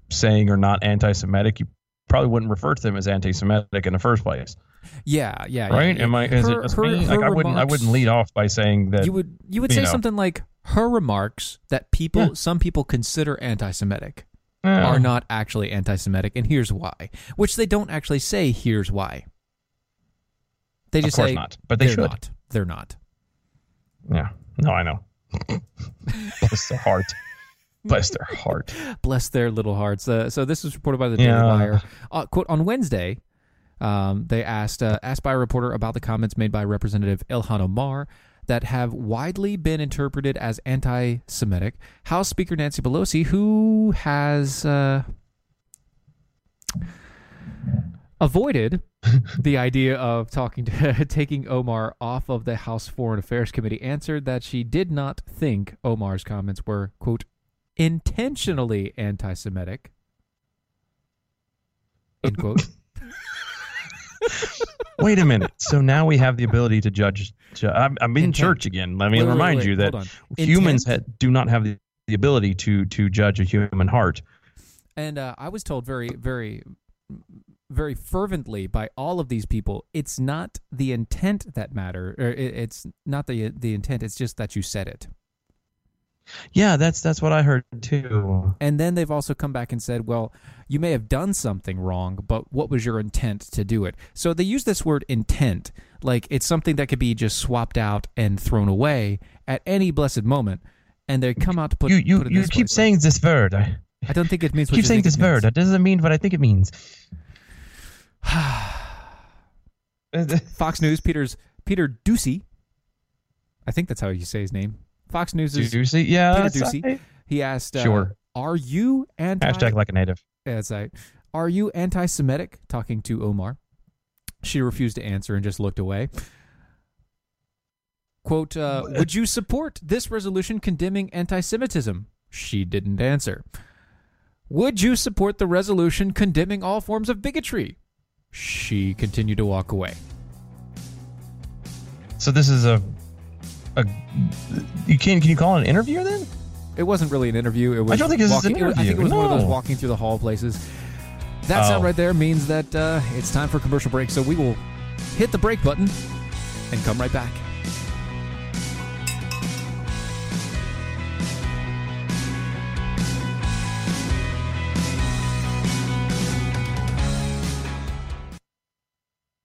[0.09, 1.59] saying are not anti Semitic.
[1.59, 1.67] You
[2.07, 4.55] probably wouldn't refer to them as anti Semitic in the first place.
[5.03, 5.97] Yeah, yeah, Right?
[5.97, 6.03] yeah.
[6.03, 7.03] Am I is Her- it her- me?
[7.03, 9.71] her Like I wouldn't I wouldn't lead off by saying that You would you would
[9.71, 9.89] you say know.
[9.91, 12.33] something like her remarks that people Yeah.
[12.33, 14.25] some people consider anti-Semitic
[14.63, 17.09] eh, are not actually anti-Semitic, and here's why.
[17.35, 18.51] Which they don't actually say.
[18.51, 19.25] Here's why.
[20.91, 22.09] They Of just course say not, but they they're should.
[22.09, 22.29] not.
[22.49, 22.95] They're not.
[24.11, 24.29] Yeah.
[24.57, 24.99] No, I know.
[26.41, 27.05] Bless their heart.
[27.85, 28.73] Bless their heart.
[29.01, 30.07] Bless their little hearts.
[30.07, 31.43] Uh, so this was reported by the Daily Yeah.
[31.45, 31.81] Wire.
[32.11, 33.17] Uh, quote on Wednesday,
[33.79, 37.61] um, they asked uh, asked by a reporter about the comments made by Representative Ilhan
[37.61, 38.07] Omar
[38.47, 41.75] that have widely been interpreted as anti-Semitic.
[42.05, 45.03] House Speaker Nancy Pelosi, who has uh,
[48.19, 48.81] avoided
[49.39, 54.25] the idea of talking to taking Omar off of the House Foreign Affairs Committee, answered
[54.25, 57.23] that she did not think Omar's comments were quote
[57.77, 59.91] intentionally anti-Semitic.
[62.23, 62.67] End quote.
[64.99, 65.51] Wait a minute.
[65.57, 67.33] So now we have the ability to judge.
[67.53, 68.35] ju- I'm, I'm in Intent.
[68.35, 68.97] church again.
[68.97, 72.15] Let me Wait, wait, remind wait, you that humans ha- do not have the, the
[72.15, 74.21] ability to to judge a human heart.
[74.97, 76.63] And uh, I was told very, very,
[77.69, 82.15] very fervently by all of these people, it's not the intent that matter.
[82.17, 84.03] Or it, it's not the the intent.
[84.03, 85.07] It's just that you said it.
[86.53, 88.55] Yeah, that's that's what I heard too.
[88.59, 90.33] And then they've also come back and said, well,
[90.67, 93.95] you may have done something wrong, but what was your intent to do it?
[94.13, 95.71] So they use this word intent,
[96.03, 100.23] like it's something that could be just swapped out and thrown away at any blessed
[100.23, 100.61] moment.
[101.07, 102.67] And they come out to put you you, put you keep way.
[102.67, 103.53] saying this word.
[103.53, 103.77] I
[104.07, 105.43] I don't think it means what keep you saying think this word.
[105.43, 106.71] That doesn't mean what I think it means.
[110.55, 112.41] Fox News, Peter's Peter Doocy.
[113.67, 114.75] I think that's how you say his name.
[115.09, 116.35] Fox News is Juicy, yeah.
[116.49, 116.83] Peter Doocy.
[116.83, 117.01] right.
[117.27, 118.15] He asked, uh, Sure.
[118.35, 120.23] "Are you anti?" Hashtag like a native.
[120.45, 120.91] Yeah, That's right.
[121.33, 122.59] Are you anti-Semitic?
[122.67, 123.57] Talking to Omar.
[124.41, 126.09] She refused to answer and just looked away.
[128.23, 132.07] Quote, uh, would you support this resolution condemning anti-Semitism?
[132.29, 133.43] She didn't answer.
[134.49, 137.77] Would you support the resolution condemning all forms of bigotry?
[138.31, 139.93] She continued to walk away.
[142.17, 142.81] So this is a
[143.75, 143.85] a
[144.87, 146.25] you can can you call it an interview then?
[146.77, 147.73] It wasn't really an interview.
[147.73, 149.11] It was I don't think this is an walking, it was- I think it was
[149.11, 149.17] interview.
[149.23, 150.57] one of those walking through the hall places.
[151.47, 151.85] That sound Oh.
[151.85, 154.09] right there means that uh, it's time for a commercial break.
[154.11, 154.55] So we will
[155.17, 155.89] hit the break button
[156.71, 157.31] and come right back.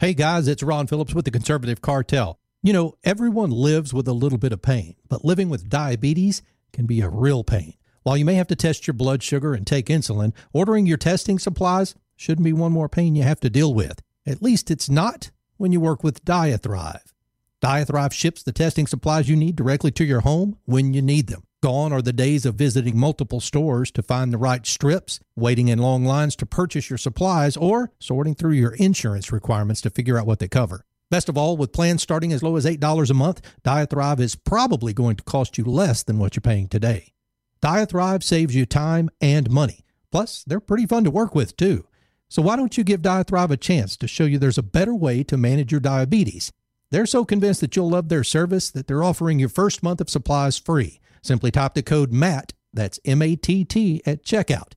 [0.00, 2.38] Hey guys, it's Ron Phillips with the Conservative Cartel.
[2.62, 6.40] You know, everyone lives with a little bit of pain, but living with diabetes
[6.72, 7.74] can be a real pain.
[8.02, 11.38] While you may have to test your blood sugar and take insulin, ordering your testing
[11.38, 14.00] supplies shouldn't be one more pain you have to deal with.
[14.26, 17.12] At least it's not when you work with Diathrive.
[17.60, 21.42] Diathrive ships the testing supplies you need directly to your home when you need them.
[21.62, 25.78] Gone are the days of visiting multiple stores to find the right strips, waiting in
[25.78, 30.26] long lines to purchase your supplies, or sorting through your insurance requirements to figure out
[30.26, 30.86] what they cover.
[31.10, 34.94] Best of all, with plans starting as low as $8 a month, Diathrive is probably
[34.94, 37.12] going to cost you less than what you're paying today.
[37.60, 39.84] Diathrive saves you time and money.
[40.10, 41.86] Plus, they're pretty fun to work with, too.
[42.30, 45.22] So why don't you give Diathrive a chance to show you there's a better way
[45.24, 46.52] to manage your diabetes?
[46.90, 50.08] They're so convinced that you'll love their service that they're offering your first month of
[50.08, 50.99] supplies free.
[51.22, 54.72] Simply type the code MATT, that's M A T T, at checkout.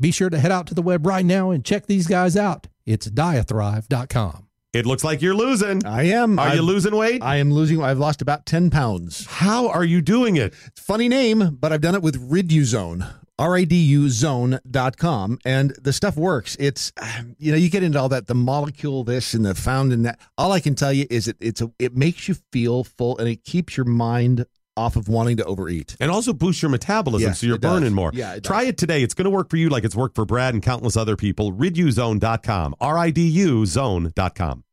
[0.00, 2.66] Be sure to head out to the web right now and check these guys out.
[2.84, 4.48] It's diathrive.com.
[4.72, 5.86] It looks like you're losing.
[5.86, 6.36] I am.
[6.38, 7.22] Are you I'm- losing weight?
[7.22, 7.80] I am losing.
[7.80, 9.24] I've lost about 10 pounds.
[9.26, 10.52] How are you doing it?
[10.76, 13.08] Funny name, but I've done it with Riduzone.
[13.36, 16.56] R-I-D-U zone.com and the stuff works.
[16.60, 16.92] It's
[17.38, 20.20] you know, you get into all that the molecule this and the found in that.
[20.38, 23.28] All I can tell you is it it's a it makes you feel full and
[23.28, 24.46] it keeps your mind
[24.76, 25.96] off of wanting to overeat.
[26.00, 27.80] And also boosts your metabolism Yes, so you're it does.
[27.80, 28.10] burning more.
[28.14, 29.02] Yeah, it Try it today.
[29.02, 31.52] It's going to work for you like it's worked for Brad and countless other people.
[31.52, 32.74] Riduzone.com.
[32.80, 34.64] R I D U zone.com.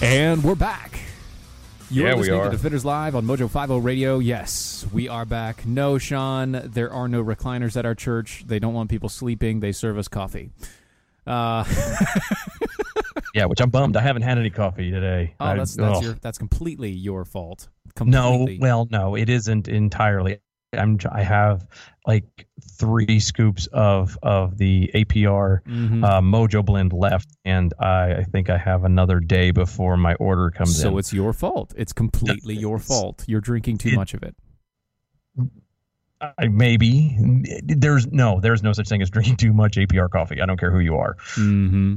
[0.00, 1.00] And we're back.
[1.90, 2.44] You're Yeah, listening are.
[2.46, 4.18] to Defenders Live on Mojo 50 Radio.
[4.18, 5.64] Yes, we are back.
[5.66, 8.44] No, Sean, there are no recliners at our church.
[8.46, 9.60] They don't want people sleeping.
[9.60, 10.50] They serve us coffee.
[11.26, 11.64] Uh,
[13.34, 13.96] Yeah, which I'm bummed.
[13.96, 15.34] I haven't had any coffee today.
[15.38, 17.68] oh, I- that's that's your that's completely your fault.
[18.02, 20.38] No, well, no, it isn't entirely.
[20.76, 21.66] I'm I have
[22.06, 22.46] like
[22.78, 26.04] three scoops of of the APR Mhm.
[26.04, 30.50] uh, Mojo blend left, and I, I think I have another day before my order
[30.50, 30.92] comes so in.
[30.94, 31.72] So it's your fault.
[31.76, 33.24] It's completely your fault.
[33.26, 34.36] You're drinking too it- much of it.
[36.20, 37.16] I, maybe
[37.64, 40.40] there's no there's no such thing as drinking too much APR coffee.
[40.42, 41.14] I don't care who you are.
[41.36, 41.94] Mm-hmm.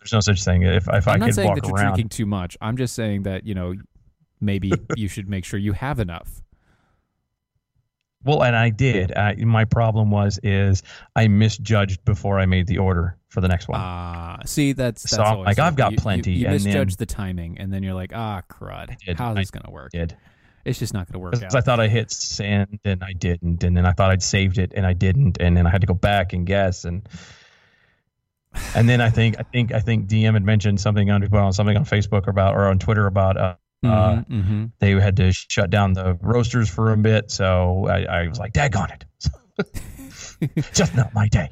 [0.00, 0.62] There's no such thing.
[0.62, 2.58] If if I I'm not could saying walk that you're around, drinking too much.
[2.60, 3.74] I'm just saying that you know
[4.40, 6.42] maybe you should make sure you have enough.
[8.24, 9.12] Well, and I did.
[9.16, 10.82] I, my problem was is
[11.16, 13.80] I misjudged before I made the order for the next one.
[13.80, 15.58] Ah, see, that's, that's So I'm like.
[15.58, 18.42] I've got You- plenty, You, you and then- the timing, and then you're like, ah,
[18.50, 18.96] crud.
[19.16, 19.92] How's this gonna work?
[19.92, 20.16] did.
[20.64, 21.54] It's just not gonna work Because.
[21.54, 24.72] I thought I hit send and I didn't, and then I thought I'd saved it
[24.76, 27.08] and I didn't, and then I had to go back and guess and
[28.74, 31.76] and then I think I think I think DM had mentioned something on on something
[31.76, 34.72] on Facebook about or on Twitter about uh, Uh, Mhm, mhm.
[34.78, 38.52] They had to shut down the roasters for a bit, so I, I was like,
[38.52, 41.48] "Daggone it, just not my day."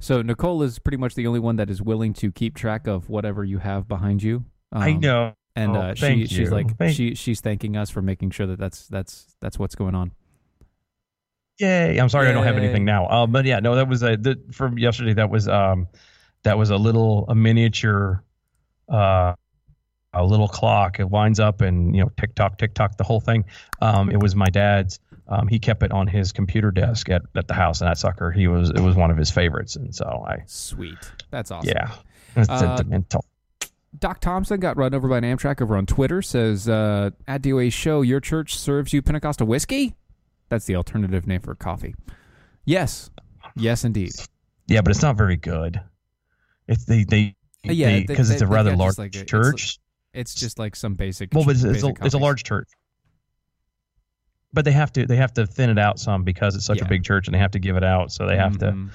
[0.00, 3.08] So Nicole is pretty much the only one that is willing to keep track of
[3.08, 4.44] whatever you have behind you.
[4.72, 5.32] I Um, know.
[5.56, 8.58] and Oh, uh, she she's like Thank- she she's thanking us for making sure that
[8.60, 10.12] that's that's that's what's going on.
[11.58, 11.98] Yay!
[11.98, 13.06] I'm sorry I don't have anything now.
[13.06, 15.14] Uh, but yeah, no, that was a the, from yesterday.
[15.14, 15.88] That was um,
[16.44, 18.22] that was a little a miniature,
[18.88, 19.34] uh,
[20.18, 21.00] a little clock.
[21.00, 23.44] It winds up and you know tick tock tick tock the whole thing.
[23.80, 25.00] Um, it was my dad's.
[25.28, 28.30] Um, he kept it on his computer desk at, at the house, and that sucker
[28.30, 30.96] he was it was one of his favorites, and so I Sweet,
[31.30, 31.68] that's awesome.
[31.74, 31.90] yeah,
[32.36, 33.24] it's Uh, sentimental.
[33.98, 36.20] Doc Thompson got run over by an Amtrak over on Twitter.
[36.22, 39.94] Says uh, at DOA show, your church serves you Pentecostal whiskey.
[40.50, 41.94] That's the alternative name for coffee.
[42.64, 43.10] Yes,
[43.56, 44.12] yes, indeed.
[44.66, 45.80] Yeah, but it's not very good.
[46.66, 47.34] It's they they
[47.68, 49.78] Uh, yeah, because it's a rather large like a- church.
[50.12, 51.32] It's just like some basic.
[51.34, 52.68] Well, but it's, it's, a, it's a large church.
[54.52, 56.86] But they have to they have to thin it out some because it's such Yeah.
[56.86, 58.60] a big church and they have to give it out, so they have Mhm.
[58.90, 58.94] to.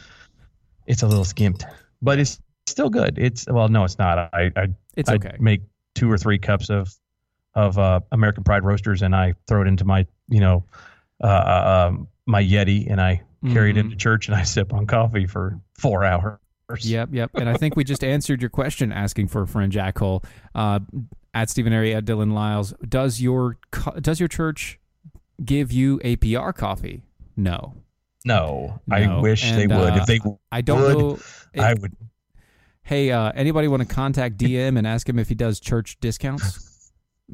[0.88, 1.66] It's a little skimped,
[2.02, 3.18] but it's still good.
[3.20, 4.18] It's well, no, it's not.
[4.34, 5.36] I I It's I okay.
[5.40, 5.62] make
[5.94, 6.92] two or three cups of
[7.54, 10.66] of uh, American Pride roasters and I throw it into my you know
[11.24, 13.22] uh, uh, um, my Yeti and I
[13.52, 13.80] carry it Mhm.
[13.82, 16.40] into church and I sip on coffee for four hours.
[16.80, 17.32] Yep, yep.
[17.36, 20.24] And I think we just answered your question asking for a friend Jack Hole.
[20.56, 20.80] Uh,
[21.34, 22.74] at Stephen Airy, at Dylan Lyles.
[22.88, 23.58] Does your
[24.00, 24.80] does your church
[25.44, 27.04] give you APR coffee?
[27.36, 27.74] No.
[28.26, 29.20] No, I No.
[29.22, 29.72] wish they would.
[29.94, 30.20] uh, if they
[30.52, 31.20] I don't would, know.
[31.64, 31.94] I would.
[32.84, 36.92] Hey, uh, anybody want to contact DM and ask him if he does church discounts?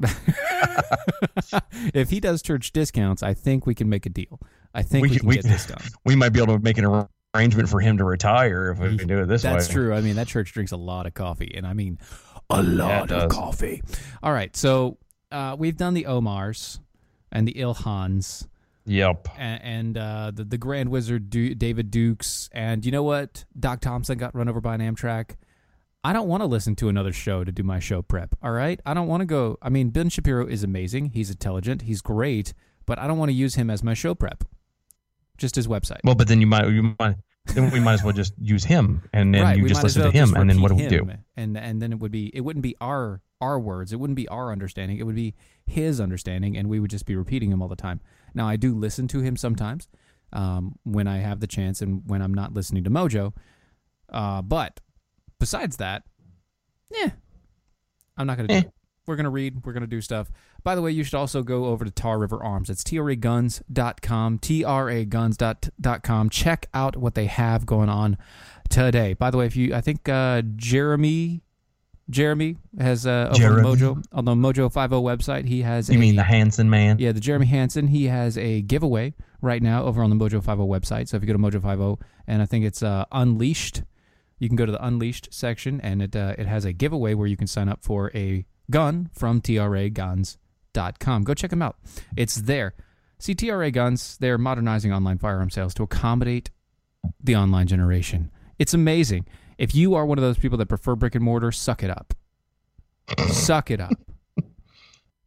[1.94, 4.40] if he does church discounts, I think we can make a deal.
[4.74, 5.82] I think we, We- can we- get this done.
[6.04, 6.84] We might be able to make an
[7.34, 9.52] arrangement for him to retire if we can do it this way.
[9.52, 9.94] That's true.
[9.94, 11.98] I mean, that church drinks a lot of coffee, and I mean
[12.48, 13.82] a Yeah, lot of coffee.
[14.22, 14.98] All right, so
[15.30, 16.80] uh, we've done the Omars
[17.30, 18.46] and the Ilhans
[18.86, 19.28] Yep.
[19.38, 23.44] and, and uh, the the Grand Wizard du- David Dukes, and you know what?
[23.58, 25.36] Doc Thompson got run over by an Amtrak.
[26.02, 28.34] I don't want to listen to another show to do my show prep.
[28.42, 29.58] All right, I don't want to go.
[29.62, 31.10] I mean, Ben Shapiro is amazing.
[31.10, 31.82] He's intelligent.
[31.82, 32.54] He's great,
[32.86, 34.42] but I don't want to use him as my show prep.
[35.40, 35.98] Just his website.
[36.04, 39.02] Well, but then you might you might then we might as well just use him
[39.14, 41.08] and then right, you just listen to him and then what do we do?
[41.36, 43.92] And and then it would be it wouldn't be our our words.
[43.92, 44.98] It wouldn't be our understanding.
[44.98, 48.00] It would be his understanding, and we would just be repeating him all the time.
[48.34, 49.88] Now I do listen to him sometimes
[50.34, 53.34] um, when I have the chance and when I'm not listening to Mojo.
[54.10, 54.78] Uh, but
[55.38, 56.02] besides that,
[56.90, 57.12] yeah,
[58.18, 58.58] I'm not gonna do Eh.
[58.58, 58.72] it.
[59.06, 59.64] We're gonna read.
[59.64, 60.30] We're gonna do stuff.
[60.62, 62.68] By the way, you should also go over to Tar River Arms.
[62.70, 66.30] It's traguns.com, traguns.com.
[66.30, 68.18] Check out what they have going on
[68.68, 69.14] today.
[69.14, 71.42] By the way, if you, I think uh, Jeremy,
[72.08, 73.68] Jeremy has uh, over Jeremy.
[73.68, 75.46] on Mojo on the Mojo Five O website.
[75.46, 76.98] He has You a, mean the Hansen man?
[76.98, 77.88] yeah, the Jeremy Hansen.
[77.88, 81.08] He has a giveaway right now over on the Mojo 50 website.
[81.08, 83.82] So if you go to Mojo 50, and I think it's uh, Unleashed,
[84.38, 87.26] you can go to the Unleashed section, and it uh, it has a giveaway where
[87.26, 89.40] you can sign up for a gun from
[90.74, 91.22] traguns.com.
[91.24, 91.76] Go check them out.
[92.16, 92.74] It's there.
[93.18, 96.50] See, TRA Guns, they're modernizing online firearm sales to accommodate
[97.22, 98.30] the online generation.
[98.58, 99.26] It's amazing.
[99.58, 102.14] If you are one of those people that prefer brick and mortar, suck it up.
[103.28, 103.92] suck it up.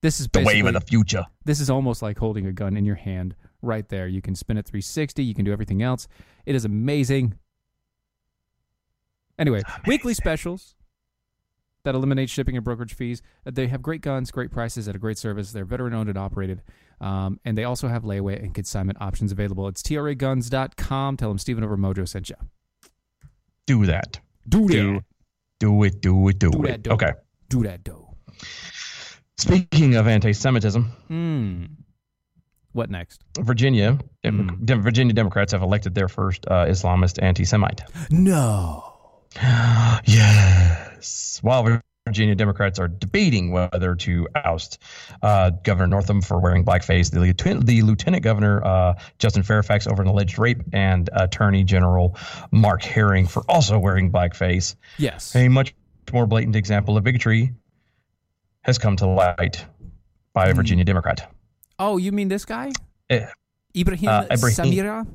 [0.01, 1.25] This is The wave of the future.
[1.45, 4.07] this is almost like holding a gun in your hand right there.
[4.07, 6.07] You can spin it 360, you can do everything else.
[6.45, 7.35] It is amazing.
[9.39, 10.75] Anyway, weekly specials
[11.83, 13.21] that eliminate shipping and brokerage fees.
[13.45, 15.51] Uh, They have great guns, great prices at a great service.
[15.51, 16.61] They're veteran owned and operated.
[17.01, 19.67] Um, and they also have layaway and consignment options available.
[19.67, 21.17] It's traguns.com.
[21.17, 22.35] Tell them Stephen over Mojo sent you.
[23.67, 24.19] Do that.
[24.47, 25.01] Do Do,
[25.59, 26.01] do it.
[26.01, 26.39] Do it.
[26.39, 26.67] Do, Do it.
[26.67, 26.91] that, dough.
[26.93, 27.11] Okay.
[27.49, 28.15] Do that, dough.
[29.37, 31.65] Speaking of anti-Semitism, Hmm.
[32.71, 33.23] What next?
[33.39, 34.63] Virginia, Hmm.
[34.65, 37.83] Dem- Virginia Democrats have elected their first uh, Islamist anti-Semite.
[38.09, 38.83] No.
[41.03, 41.39] yes.
[41.41, 44.77] While Virginia Democrats are debating whether to oust
[45.21, 50.01] uh, Governor Northam for wearing blackface, the, lieutenant, the Lieutenant Governor uh, Justin Fairfax over
[50.01, 52.17] an alleged rape, and Attorney General
[52.51, 54.75] Mark Herring for also wearing blackface.
[54.97, 55.35] Yes.
[55.35, 55.73] A much
[56.11, 57.53] more blatant example of bigotry
[58.61, 59.65] has come to light
[60.33, 60.51] by Hmm.
[60.51, 61.29] a Virginia Democrat.
[61.79, 62.71] Oh, you mean this guy?
[63.09, 63.25] Eh,
[63.75, 65.07] Ibrahim Uh, Ibrahim- Samirah?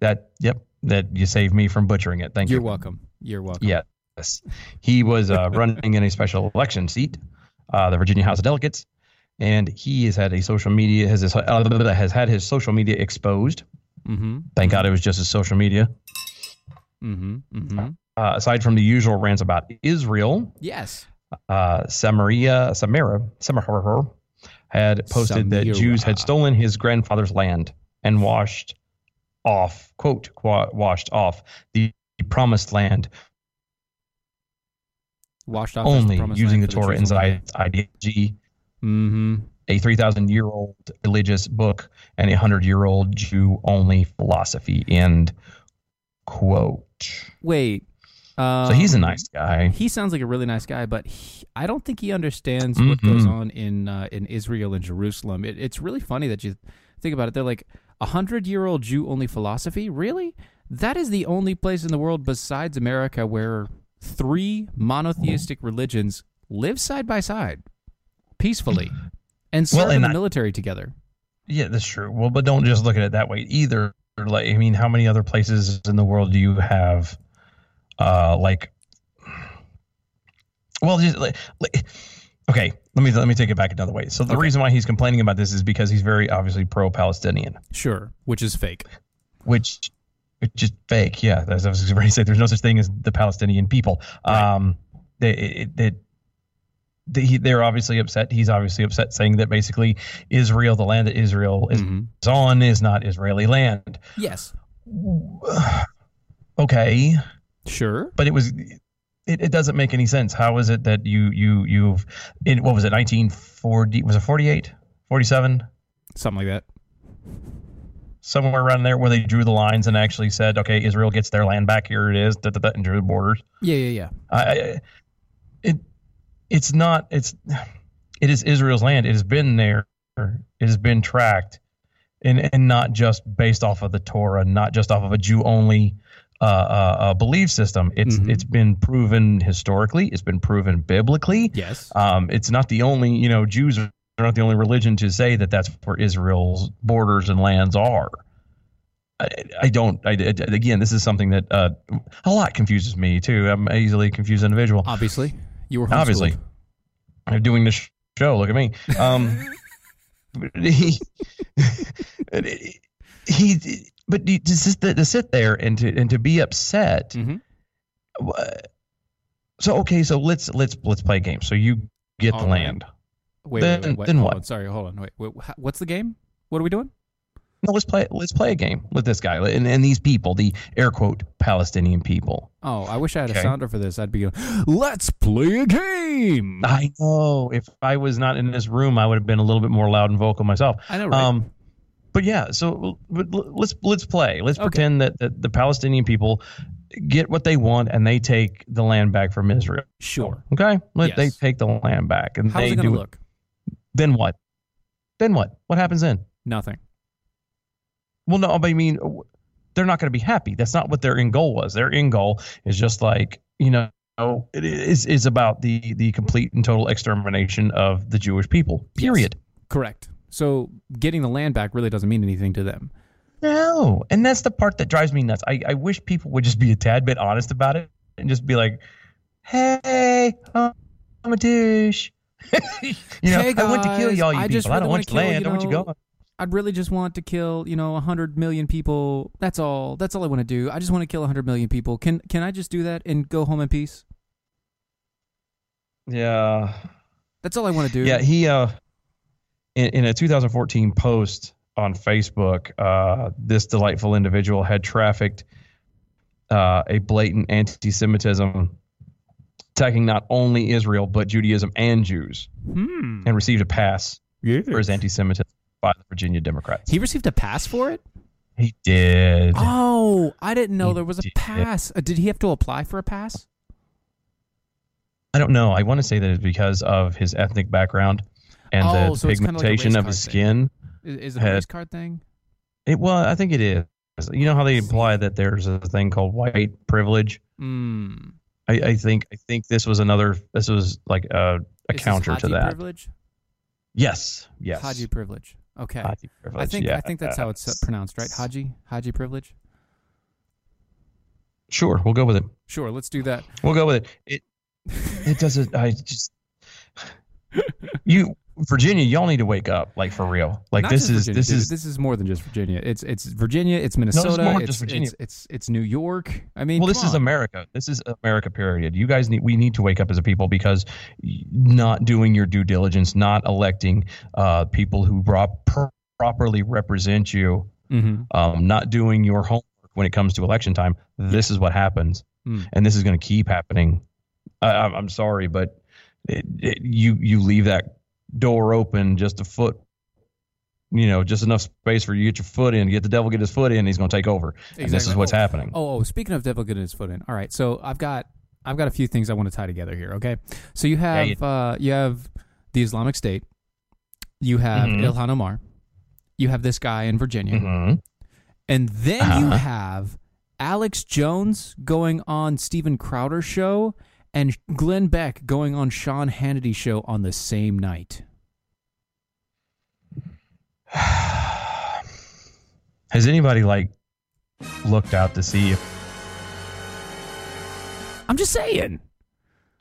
[0.00, 2.34] that yep, that you saved me from butchering it.
[2.34, 2.66] Thank You're you.
[2.66, 3.00] welcome.
[3.20, 3.66] You're welcome.
[4.16, 4.42] Yes,
[4.80, 7.18] he was uh, running in a special election seat,
[7.72, 8.86] uh, the Virginia House of Delegates,
[9.40, 12.96] and he has had a social media has his, uh, has had his social media
[12.96, 13.64] exposed.
[14.06, 14.40] Mm-hmm.
[14.54, 15.88] Thank God it was just his social media.
[17.02, 17.36] Mm-hmm.
[17.52, 17.88] Mm-hmm.
[18.16, 21.06] Uh, aside from the usual rants about Israel, Yes.
[21.48, 24.06] uh, Samaria, Samara, Samara
[24.68, 27.72] had posted that Jews had stolen his grandfather's land
[28.04, 28.76] and washed
[29.44, 31.42] off, quote, washed off
[31.72, 31.92] the
[32.28, 33.08] promised land
[35.46, 37.06] Washed off only using the Torah and.
[37.06, 38.36] Zionist ideology,
[38.82, 39.36] Mm-hmm.
[39.68, 44.84] a 3,000 year old religious book, and a 100 year old Jew only philosophy.
[44.88, 45.32] End
[46.26, 46.84] quote.
[47.42, 47.84] Wait.
[48.36, 49.68] Um, So he's a nice guy.
[49.68, 53.00] He sounds like a really nice guy, but he, I don't think he understands what
[53.00, 55.44] goes on in uh, in Israel and Jerusalem.
[55.44, 56.56] It, it's really funny that you
[57.00, 57.34] think about it.
[57.34, 57.66] They're like
[58.00, 59.88] a hundred year old Jew only philosophy.
[59.88, 60.34] Really,
[60.68, 63.66] that is the only place in the world besides America where
[64.04, 67.62] three monotheistic religions live side by side
[68.38, 68.90] peacefully
[69.52, 70.92] and serve Well, in the I- military together.
[71.46, 72.10] Yeah, that's true.
[72.10, 73.94] Well, but don't just look at it that way either.
[74.16, 77.18] Like, I mean, how many other places in the world do you have,
[77.98, 78.72] uh, like,
[80.82, 81.84] well, just like, like
[82.48, 84.08] okay, let me let me take it back another way.
[84.08, 84.42] So the Okay.
[84.42, 88.54] reason why he's complaining about this is because he's very obviously pro-Palestinian, Sure, which is
[88.56, 88.84] fake.
[89.44, 89.90] which
[90.52, 91.22] which is fake.
[91.22, 94.02] Yeah, as I was ready to say, there's no such thing as the Palestinian people.
[94.24, 94.76] Um,
[95.20, 95.30] they
[95.78, 95.94] it,
[97.06, 98.30] they, he- they're obviously upset.
[98.32, 99.96] He's obviously upset, saying that basically
[100.30, 102.28] Israel, the land that Israel is Mm-hmm.
[102.30, 103.98] on, is not Israeli land.
[104.16, 104.52] Yes,
[106.58, 107.16] Okay,
[107.66, 108.12] sure.
[108.16, 108.48] but it was.
[109.26, 110.32] It, it doesn't make any sense.
[110.34, 112.04] How is it that you you you've
[112.44, 114.70] in what was it 1940 was it 48
[115.08, 115.62] 47
[116.14, 116.64] Something like that.
[118.26, 121.44] Somewhere around there where they drew the lines and actually said okay Israel gets their
[121.44, 123.42] land back here it is da, da, da, and drew the borders.
[123.60, 124.08] Yeah, yeah, yeah.
[124.30, 124.80] I, I
[125.62, 125.76] it
[126.48, 127.34] it's not it's
[128.20, 129.04] it is Israel's land.
[129.06, 129.86] It has been there.
[130.16, 131.60] It has been tracked,
[132.22, 135.42] and and not just based off of the Torah, not just off of a Jew
[135.42, 135.96] only
[136.40, 137.92] uh, uh, uh, belief system.
[137.96, 138.30] It's Mhm.
[138.30, 140.08] it's been proven historically.
[140.08, 141.50] It's been proven biblically.
[141.54, 141.92] Yes.
[141.94, 143.78] Um, it's not the only you know Jews
[144.18, 148.10] are not the only religion to say that that's where Israel's borders and lands are.
[149.18, 149.28] I,
[149.62, 150.00] I don't.
[150.04, 151.70] I, again, this is something that uh,
[152.24, 153.48] a lot confuses me too.
[153.48, 154.82] I'm an easily confused individual.
[154.86, 155.34] Obviously,
[155.68, 156.34] you were Obviously.
[157.26, 157.88] I'm doing this
[158.18, 158.38] show.
[158.38, 158.72] Look at me.
[158.98, 159.38] Um,
[160.54, 160.98] he,
[163.26, 167.10] he, but to sit, to sit there and to and to be upset.
[167.10, 167.40] Mhm.
[169.60, 171.40] So okay, so let's let's let's play a game.
[171.40, 171.88] So you
[172.18, 172.64] get the All right.
[172.64, 172.84] land.
[173.46, 174.06] Wait, Then- wait, wait, wait.
[174.06, 174.36] then hold what?
[174.36, 174.42] On.
[174.44, 174.96] Sorry, hold on.
[174.96, 175.32] Wait, wait.
[175.56, 176.16] What's the game?
[176.48, 176.90] What are we doing?
[177.66, 180.52] No, let's play let's play a game with this guy and, and these people, the
[180.76, 182.50] air quote Palestinian people.
[182.62, 183.98] Oh, I wish I had a sounder for this.
[183.98, 184.34] I'd be going,
[184.66, 186.60] let's play a game.
[186.62, 187.48] I know.
[187.54, 189.88] If I was not in this room, I would have been a little bit more
[189.88, 190.76] loud and vocal myself.
[190.90, 191.22] I know, right?
[191.22, 191.50] Um,
[192.12, 194.42] but yeah, so but let's let's play.
[194.42, 194.66] Let's Okay.
[194.68, 196.42] pretend that, that the Palestinian people
[197.08, 199.84] get what they want and they take the land back from Israel.
[200.00, 200.44] Sure.
[200.52, 201.16] Okay, Let, Yes.
[201.16, 203.18] they take the land back and How's they do look?
[203.94, 204.36] Then what?
[205.18, 205.56] Then what?
[205.66, 206.24] What happens then?
[206.44, 206.78] Nothing.
[208.26, 208.98] Well, no, but I mean,
[209.74, 210.54] they're not going to be happy.
[210.54, 211.74] That's not what their end goal was.
[211.74, 213.90] Their end goal is just like you know,
[214.52, 218.86] it is is about the the complete and total extermination of the Jewish people.
[218.96, 219.36] Period.
[219.68, 220.08] Correct.
[220.30, 222.90] So getting the land back really doesn't mean anything to them.
[223.42, 225.42] No, and that's the part that drives me nuts.
[225.46, 228.46] I, I wish people would just be a tad bit honest about it and just
[228.46, 228.80] be like,
[229.42, 230.72] "Hey, I'm
[231.24, 232.10] a douche."
[232.82, 234.48] you know, Hey, I want to kill guys, you I people.
[234.48, 235.34] just I don't want kill, land.
[235.34, 235.94] I you don't want you know, gone.
[236.38, 239.30] I'd really just want to kill, you know, 100 million people.
[239.38, 239.96] That's all.
[239.96, 240.70] That's all I want to do.
[240.70, 241.96] I just want to kill 100 million people.
[241.96, 244.04] Can can I just do that and go home in peace?
[246.06, 246.72] Yeah.
[247.42, 248.04] That's all I want to do.
[248.04, 248.68] Yeah, he uh
[249.74, 255.44] in, in a 2014 post on Facebook, uh, this delightful individual had trafficked
[256.50, 258.76] uh, a blatant anti-Semitism
[259.76, 263.22] attacking not only Israel but Judaism and Jews, Hmm.
[263.26, 264.60] and received a pass Yeah.
[264.62, 265.46] for his anti-Semitism
[265.80, 266.90] by the Virginia Democrats.
[266.90, 268.00] He received a pass for it?
[268.56, 269.54] He did.
[269.56, 271.34] Oh, I didn't know He there was a did.
[271.34, 271.90] pass.
[271.94, 273.46] Uh, did he have to apply for a pass?
[275.32, 275.72] I don't know.
[275.72, 278.22] I want to say that it's because of his ethnic background
[278.70, 280.70] and Oh, the so it's kinda like pigmentation of his skin.
[281.02, 282.20] Is, is it a race card thing?
[282.86, 283.84] It well, I think it is.
[284.32, 287.40] You know how they imply that there's a thing called white privilege.
[287.58, 288.14] Hmm.
[288.66, 290.36] I, I think I think this was another.
[290.52, 292.70] This was like a, a counter to that.
[292.70, 293.08] Privilege?
[293.94, 294.80] Yes, yes.
[294.80, 295.56] Haji privilege.
[295.78, 296.00] Okay.
[296.00, 298.30] Haji I privilege, think I think that's how it's uh, pronounced, right?
[298.30, 299.54] Haji Haji privilege.
[301.68, 302.44] Sure, we'll go with it.
[302.66, 303.44] Sure, let's do that.
[303.62, 304.08] We'll go with it.
[304.26, 304.42] It
[305.26, 305.74] it doesn't.
[305.74, 306.32] I just
[308.04, 310.62] you Virginia, y'all need to wake up, like for real.
[310.70, 311.56] Like Not this is Virginia, this dude.
[311.56, 312.80] is this is more than just Virginia.
[312.82, 313.76] It's it's Virginia.
[313.76, 314.42] It's it's Minnesota.
[314.44, 315.08] more than it's, just Virginia.
[315.08, 316.40] It's, it's it's New York.
[316.54, 317.14] I mean, well, this is.
[317.14, 317.66] America.
[317.72, 318.50] This is America.
[318.50, 318.94] Period.
[318.94, 319.42] You guys need.
[319.42, 320.84] We need to wake up as a people because
[321.50, 327.68] not doing your due diligence, not electing uh, people who ro- per- properly represent you,
[327.90, 328.26] Mhm.
[328.32, 330.94] um, not doing your homework when it comes to election time.
[331.18, 332.66] This is what happens, Mm.
[332.72, 334.02] and this is going to keep happening.
[334.62, 335.80] I, I'm I'm sorry, but
[336.28, 337.96] it, it, you you leave that
[338.38, 339.80] door open just a foot.
[340.90, 343.28] You know, just enough space for you to get your foot in, get the devil
[343.30, 344.54] get his foot in, he's going to take over.
[344.78, 345.72] And this is what's Oh, happening.
[345.74, 347.22] Oh, oh, speaking of devil getting his foot in.
[347.28, 348.26] All right, so I've got
[348.66, 350.12] I've got a few things I want to tie together here.
[350.14, 350.36] Okay,
[350.72, 352.30] so you have you- uh, you have
[352.72, 353.42] the Islamic State,
[354.40, 355.00] you have Mhm.
[355.12, 355.60] Ilhan Omar,
[356.38, 357.98] you have this guy in Virginia, Mhm.
[358.68, 359.56] and then you Uh-huh.
[359.58, 360.16] have
[360.60, 363.94] Alex Jones going on Steven Crowder show
[364.34, 368.22] and Glenn Beck going on Sean Hannity's show on the same night.
[373.10, 373.90] Has anybody like
[374.84, 375.80] looked out to see if
[378.28, 379.00] I'm just saying.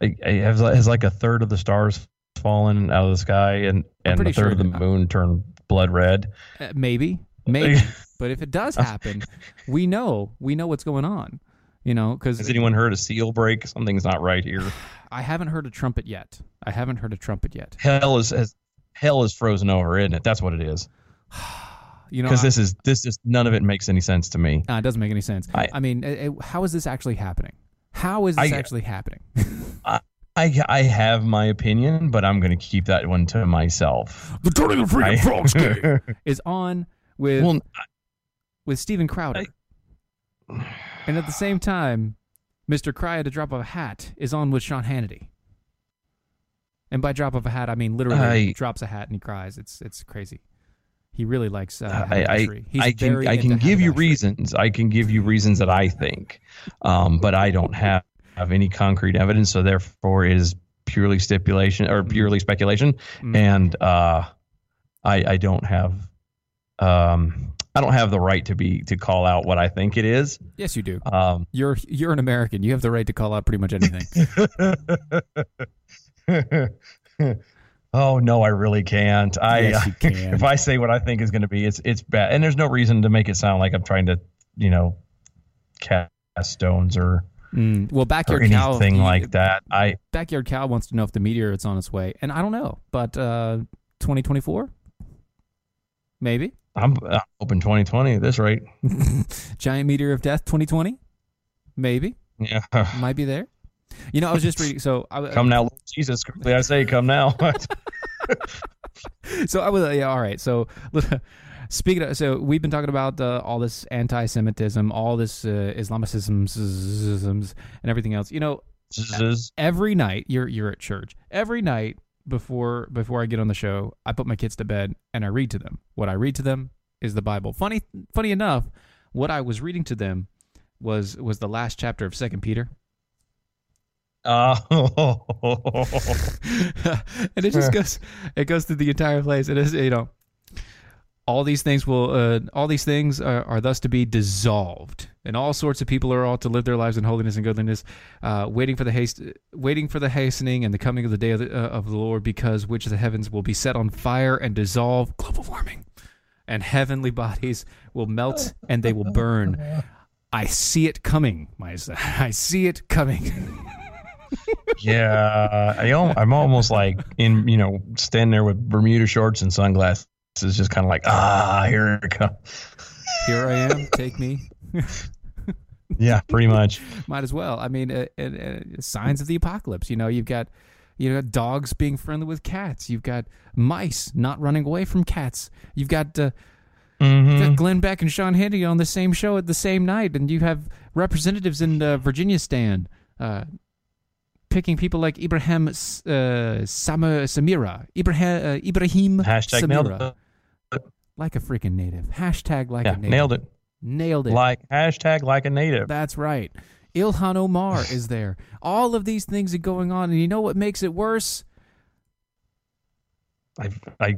[0.02, 3.54] I- I- has, has like a third of the stars fallen out of the sky
[3.56, 6.32] and and a third sure of the moon turned blood red?
[6.60, 7.80] Uh, maybe, maybe.
[8.20, 9.24] but if it does happen,
[9.68, 11.40] we know we know what's going on.
[11.84, 13.68] You know, because Has anyone heard a seal break?
[13.68, 14.64] Something's not right here.
[15.12, 16.40] I haven't heard a trumpet yet.
[16.66, 17.76] I haven't heard a trumpet yet.
[17.80, 18.56] Hell is has,
[18.94, 20.24] hell is frozen over, isn't it?
[20.24, 20.88] That's what it is.
[22.10, 24.64] You know, Because this is this is none of it makes any sense to me.
[24.70, 25.48] Uh, it doesn't make any sense.
[25.56, 27.54] I, I- mean, it, it- how is this actually happening?
[27.92, 29.22] How is this I- actually happening?
[29.84, 30.00] I
[30.36, 34.38] I have my opinion, but I'm going to keep that one to myself.
[34.44, 36.86] the Turning of I- Frogs game is on
[37.18, 37.60] with Well,
[38.68, 39.46] with Steven Crowder,
[41.08, 42.16] and at the same time,
[42.70, 42.94] Mr.
[42.94, 45.28] Cry at a drop of a hat is on with Sean Hannity.
[46.92, 49.20] And by drop of a hat, I mean literally I- drops a hat and he
[49.20, 49.58] cries.
[49.58, 50.42] It's it's crazy.
[51.12, 52.48] He really likes uh, I, I,
[52.80, 54.54] I can I can give you reasons.
[54.56, 56.40] I can give you reasons that I think,
[56.82, 58.04] um, but I don't have,
[58.36, 59.52] have any concrete evidence.
[59.52, 63.36] So therefore, it is purely stipulation or purely speculation, Mm.
[63.36, 64.24] and uh,
[65.04, 65.94] I I don't have
[66.80, 70.06] um, I don't have the right to be to call out what I think it
[70.06, 70.38] is.
[70.58, 71.00] Yes, you do.
[71.06, 72.62] Um, You're you're an American.
[72.62, 74.28] You have the right to call out pretty much anything.
[77.94, 79.38] oh no, I really can't.
[79.42, 80.34] I Yes, can.
[80.36, 82.56] if I say what I think is going to be, it's it's bad, and there's
[82.58, 84.20] no reason to make it sound like I'm trying to,
[84.56, 84.98] you know,
[85.80, 86.10] cast
[86.44, 88.72] stones or Mm, well, or backyard cow.
[88.72, 89.62] anything like that.
[89.70, 92.42] I Backyard cow wants to know if the meteor is on its way, and I
[92.42, 93.58] don't know, but uh,
[94.00, 94.72] 2024,
[96.20, 98.64] maybe I'm, I'm hoping 2020 at this rate.
[99.58, 101.00] giant meteor of death 2020,
[101.76, 102.62] maybe Yeah,
[103.00, 103.48] might be there.
[104.12, 104.80] You know, I was just reading.
[104.80, 106.24] So I come now, Lord Jesus.
[106.24, 107.36] Quickly, I say, come now.
[109.46, 110.40] so I was yeah, all right.
[110.40, 110.68] So
[111.70, 117.54] speaking of, so we've been talking about uh, all this anti-Semitism, all this uh, Islamicisms,
[117.84, 118.32] and everything else.
[118.32, 118.62] You know,
[119.58, 121.16] every night you're you're at church.
[121.32, 121.98] Every night
[122.28, 125.28] before before I get on the show, I put my kids to bed and I
[125.28, 125.80] read to them.
[125.96, 126.72] What I read to them
[127.02, 127.54] is the Bible.
[127.54, 127.82] Funny
[128.14, 128.70] funny enough,
[129.12, 130.28] what I was reading to them
[130.80, 132.70] was was the last chapter of Second Peter.
[134.26, 134.56] Uh,
[137.36, 138.00] and it just goes
[138.38, 140.08] it goes through the entire place it is you know
[141.28, 145.38] all these things will uh, all these things are, are thus to be dissolved and
[145.38, 147.84] all sorts of people are all to live their lives in holiness and godliness
[148.22, 149.22] uh, waiting for the haste
[149.54, 151.98] waiting for the hastening and the coming of the day of the, uh, of the
[151.98, 155.86] lord because which the heavens will be set on fire and dissolve global warming
[156.48, 159.84] and heavenly bodies will melt and they will burn
[160.34, 161.96] i see it coming my son.
[162.20, 163.60] i see it coming
[164.80, 170.08] yeah, I, I'm almost like in, you know, standing there with Bermuda shorts and sunglasses,
[170.40, 172.36] just kind of like, ah, here it comes.
[173.28, 174.50] here i am take me
[176.00, 176.82] Yeah, pretty much.
[177.08, 177.60] Might as well.
[177.60, 179.92] I mean, uh, uh, signs of the apocalypse.
[179.92, 180.48] You know, you've got
[180.98, 182.90] you know dogs being friendly with cats.
[182.90, 185.52] You've got mice not running away from cats.
[185.76, 186.32] You've got, uh,
[187.00, 190.16] you've got Glenn Beck and Sean Hannity on the same show at the same night,
[190.16, 193.44] and you have representatives in uh, Virginia stand uh,
[194.50, 195.72] picking people like Ibrahim uh,
[196.66, 200.14] Sama, Samirah, Ibrahim uh, Ibrahim Hashtag nailed Samirah,
[200.72, 200.82] it.
[201.18, 202.06] like a freaking native.
[202.08, 203.12] Hashtag like Yeah, a native.
[203.12, 203.53] nailed it.
[203.86, 204.34] Nailed it.
[204.34, 205.88] Like hashtag like a native.
[205.90, 206.52] That's right.
[206.96, 208.38] Ilhan Omar is there.
[208.62, 211.44] All of these things are going on, and you know what makes it worse?
[213.60, 213.70] I,
[214.00, 214.16] I,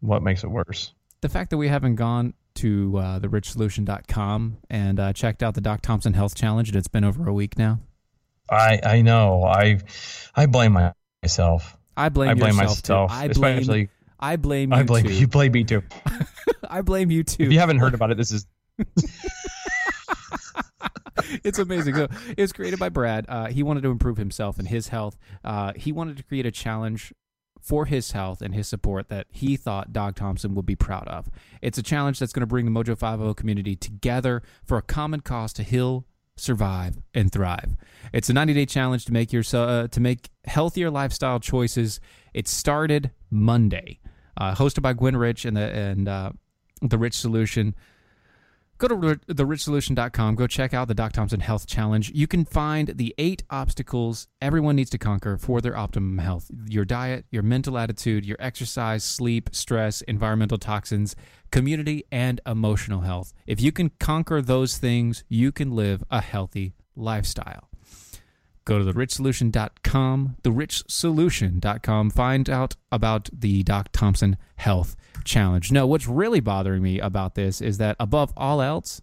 [0.00, 0.92] what makes it worse?
[1.22, 5.80] The fact that we haven't gone to uh, therichsolution.com and uh, checked out the Doc
[5.80, 7.80] Thompson Health Challenge, and it's been over a week now.
[8.50, 9.44] I, I know.
[9.44, 9.80] I,
[10.34, 10.76] I blame
[11.22, 11.76] myself.
[11.96, 12.92] I blame, I blame yourself too.
[12.92, 13.58] myself, I blame.
[13.58, 13.88] especially-
[14.20, 15.12] I blame you I blame too.
[15.12, 15.26] you.
[15.28, 15.82] Blame me too.
[16.68, 17.44] I blame you too.
[17.44, 18.46] If you haven't heard about it, this is
[21.44, 21.94] it's amazing.
[21.94, 23.26] So, it was created by Brad.
[23.28, 25.18] Uh, he wanted to improve himself and his health.
[25.44, 27.12] Uh, he wanted to create a challenge
[27.60, 31.28] for his health and his support that he thought Doc Thompson would be proud of.
[31.60, 35.20] It's a challenge that's going to bring the Mojo 50 community together for a common
[35.20, 36.06] cause to heal,
[36.36, 37.76] survive, and thrive.
[38.12, 42.00] It's a 90-day challenge to make your uh, to make healthier lifestyle choices.
[42.32, 44.00] It started Monday.
[44.36, 46.30] Uh, hosted by Gwen Rich and the and uh,
[46.80, 47.74] the Rich Solution.
[48.78, 50.36] Go to ri- therichsolution.com.
[50.36, 52.12] Go check out the Doc Thompson Health Challenge.
[52.14, 56.84] You can find the eight obstacles everyone needs to conquer for their optimum health your
[56.84, 61.16] diet, your mental attitude, your exercise, sleep, stress, environmental toxins,
[61.50, 63.32] community, and emotional health.
[63.46, 67.67] If you can conquer those things, you can live a healthy lifestyle.
[68.68, 72.10] Go to therichsolution.com, therichsolution.com.
[72.10, 74.94] Find out about the Doc Thompson Health
[75.24, 75.72] Challenge.
[75.72, 79.00] No, what's really bothering me about this is that above all else,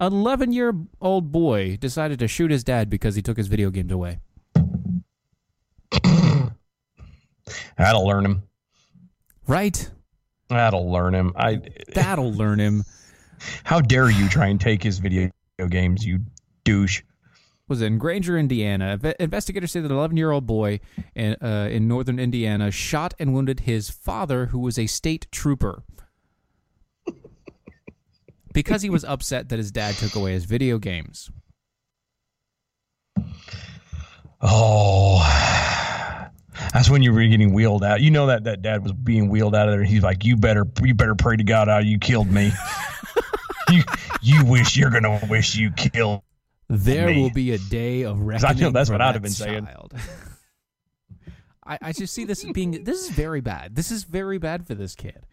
[0.00, 3.70] an 11 year old boy decided to shoot his dad because he took his video
[3.70, 4.18] games away.
[7.78, 8.42] that'll learn him.
[9.46, 9.88] Right?
[10.48, 11.32] That'll learn him.
[11.36, 11.60] I.
[11.94, 12.82] That'll learn him.
[13.62, 15.30] How dare you try and take his video
[15.68, 16.22] games, you
[16.64, 17.02] douche?
[17.68, 18.98] Was in Granger, Indiana.
[19.18, 20.80] Investigators say that an 11 year old boy
[21.14, 25.82] in, uh, in northern Indiana shot and wounded his father, who was a state trooper,
[28.52, 31.30] because he was upset that his dad took away his video games.
[34.40, 35.18] Oh,
[36.72, 38.00] that's when you were getting wheeled out.
[38.00, 39.84] You know that that dad was being wheeled out of there.
[39.84, 42.52] He's like, "You better, you better pray to God how you killed me.
[43.70, 43.82] you,
[44.20, 46.22] you wish you're gonna wish you killed."
[46.68, 48.62] There will be a day of 'Cause I reckoning.
[48.62, 49.68] know that's for what I'd have been saying.
[51.66, 53.74] I, I just see this as being this is very bad.
[53.74, 55.26] This is very bad for this kid.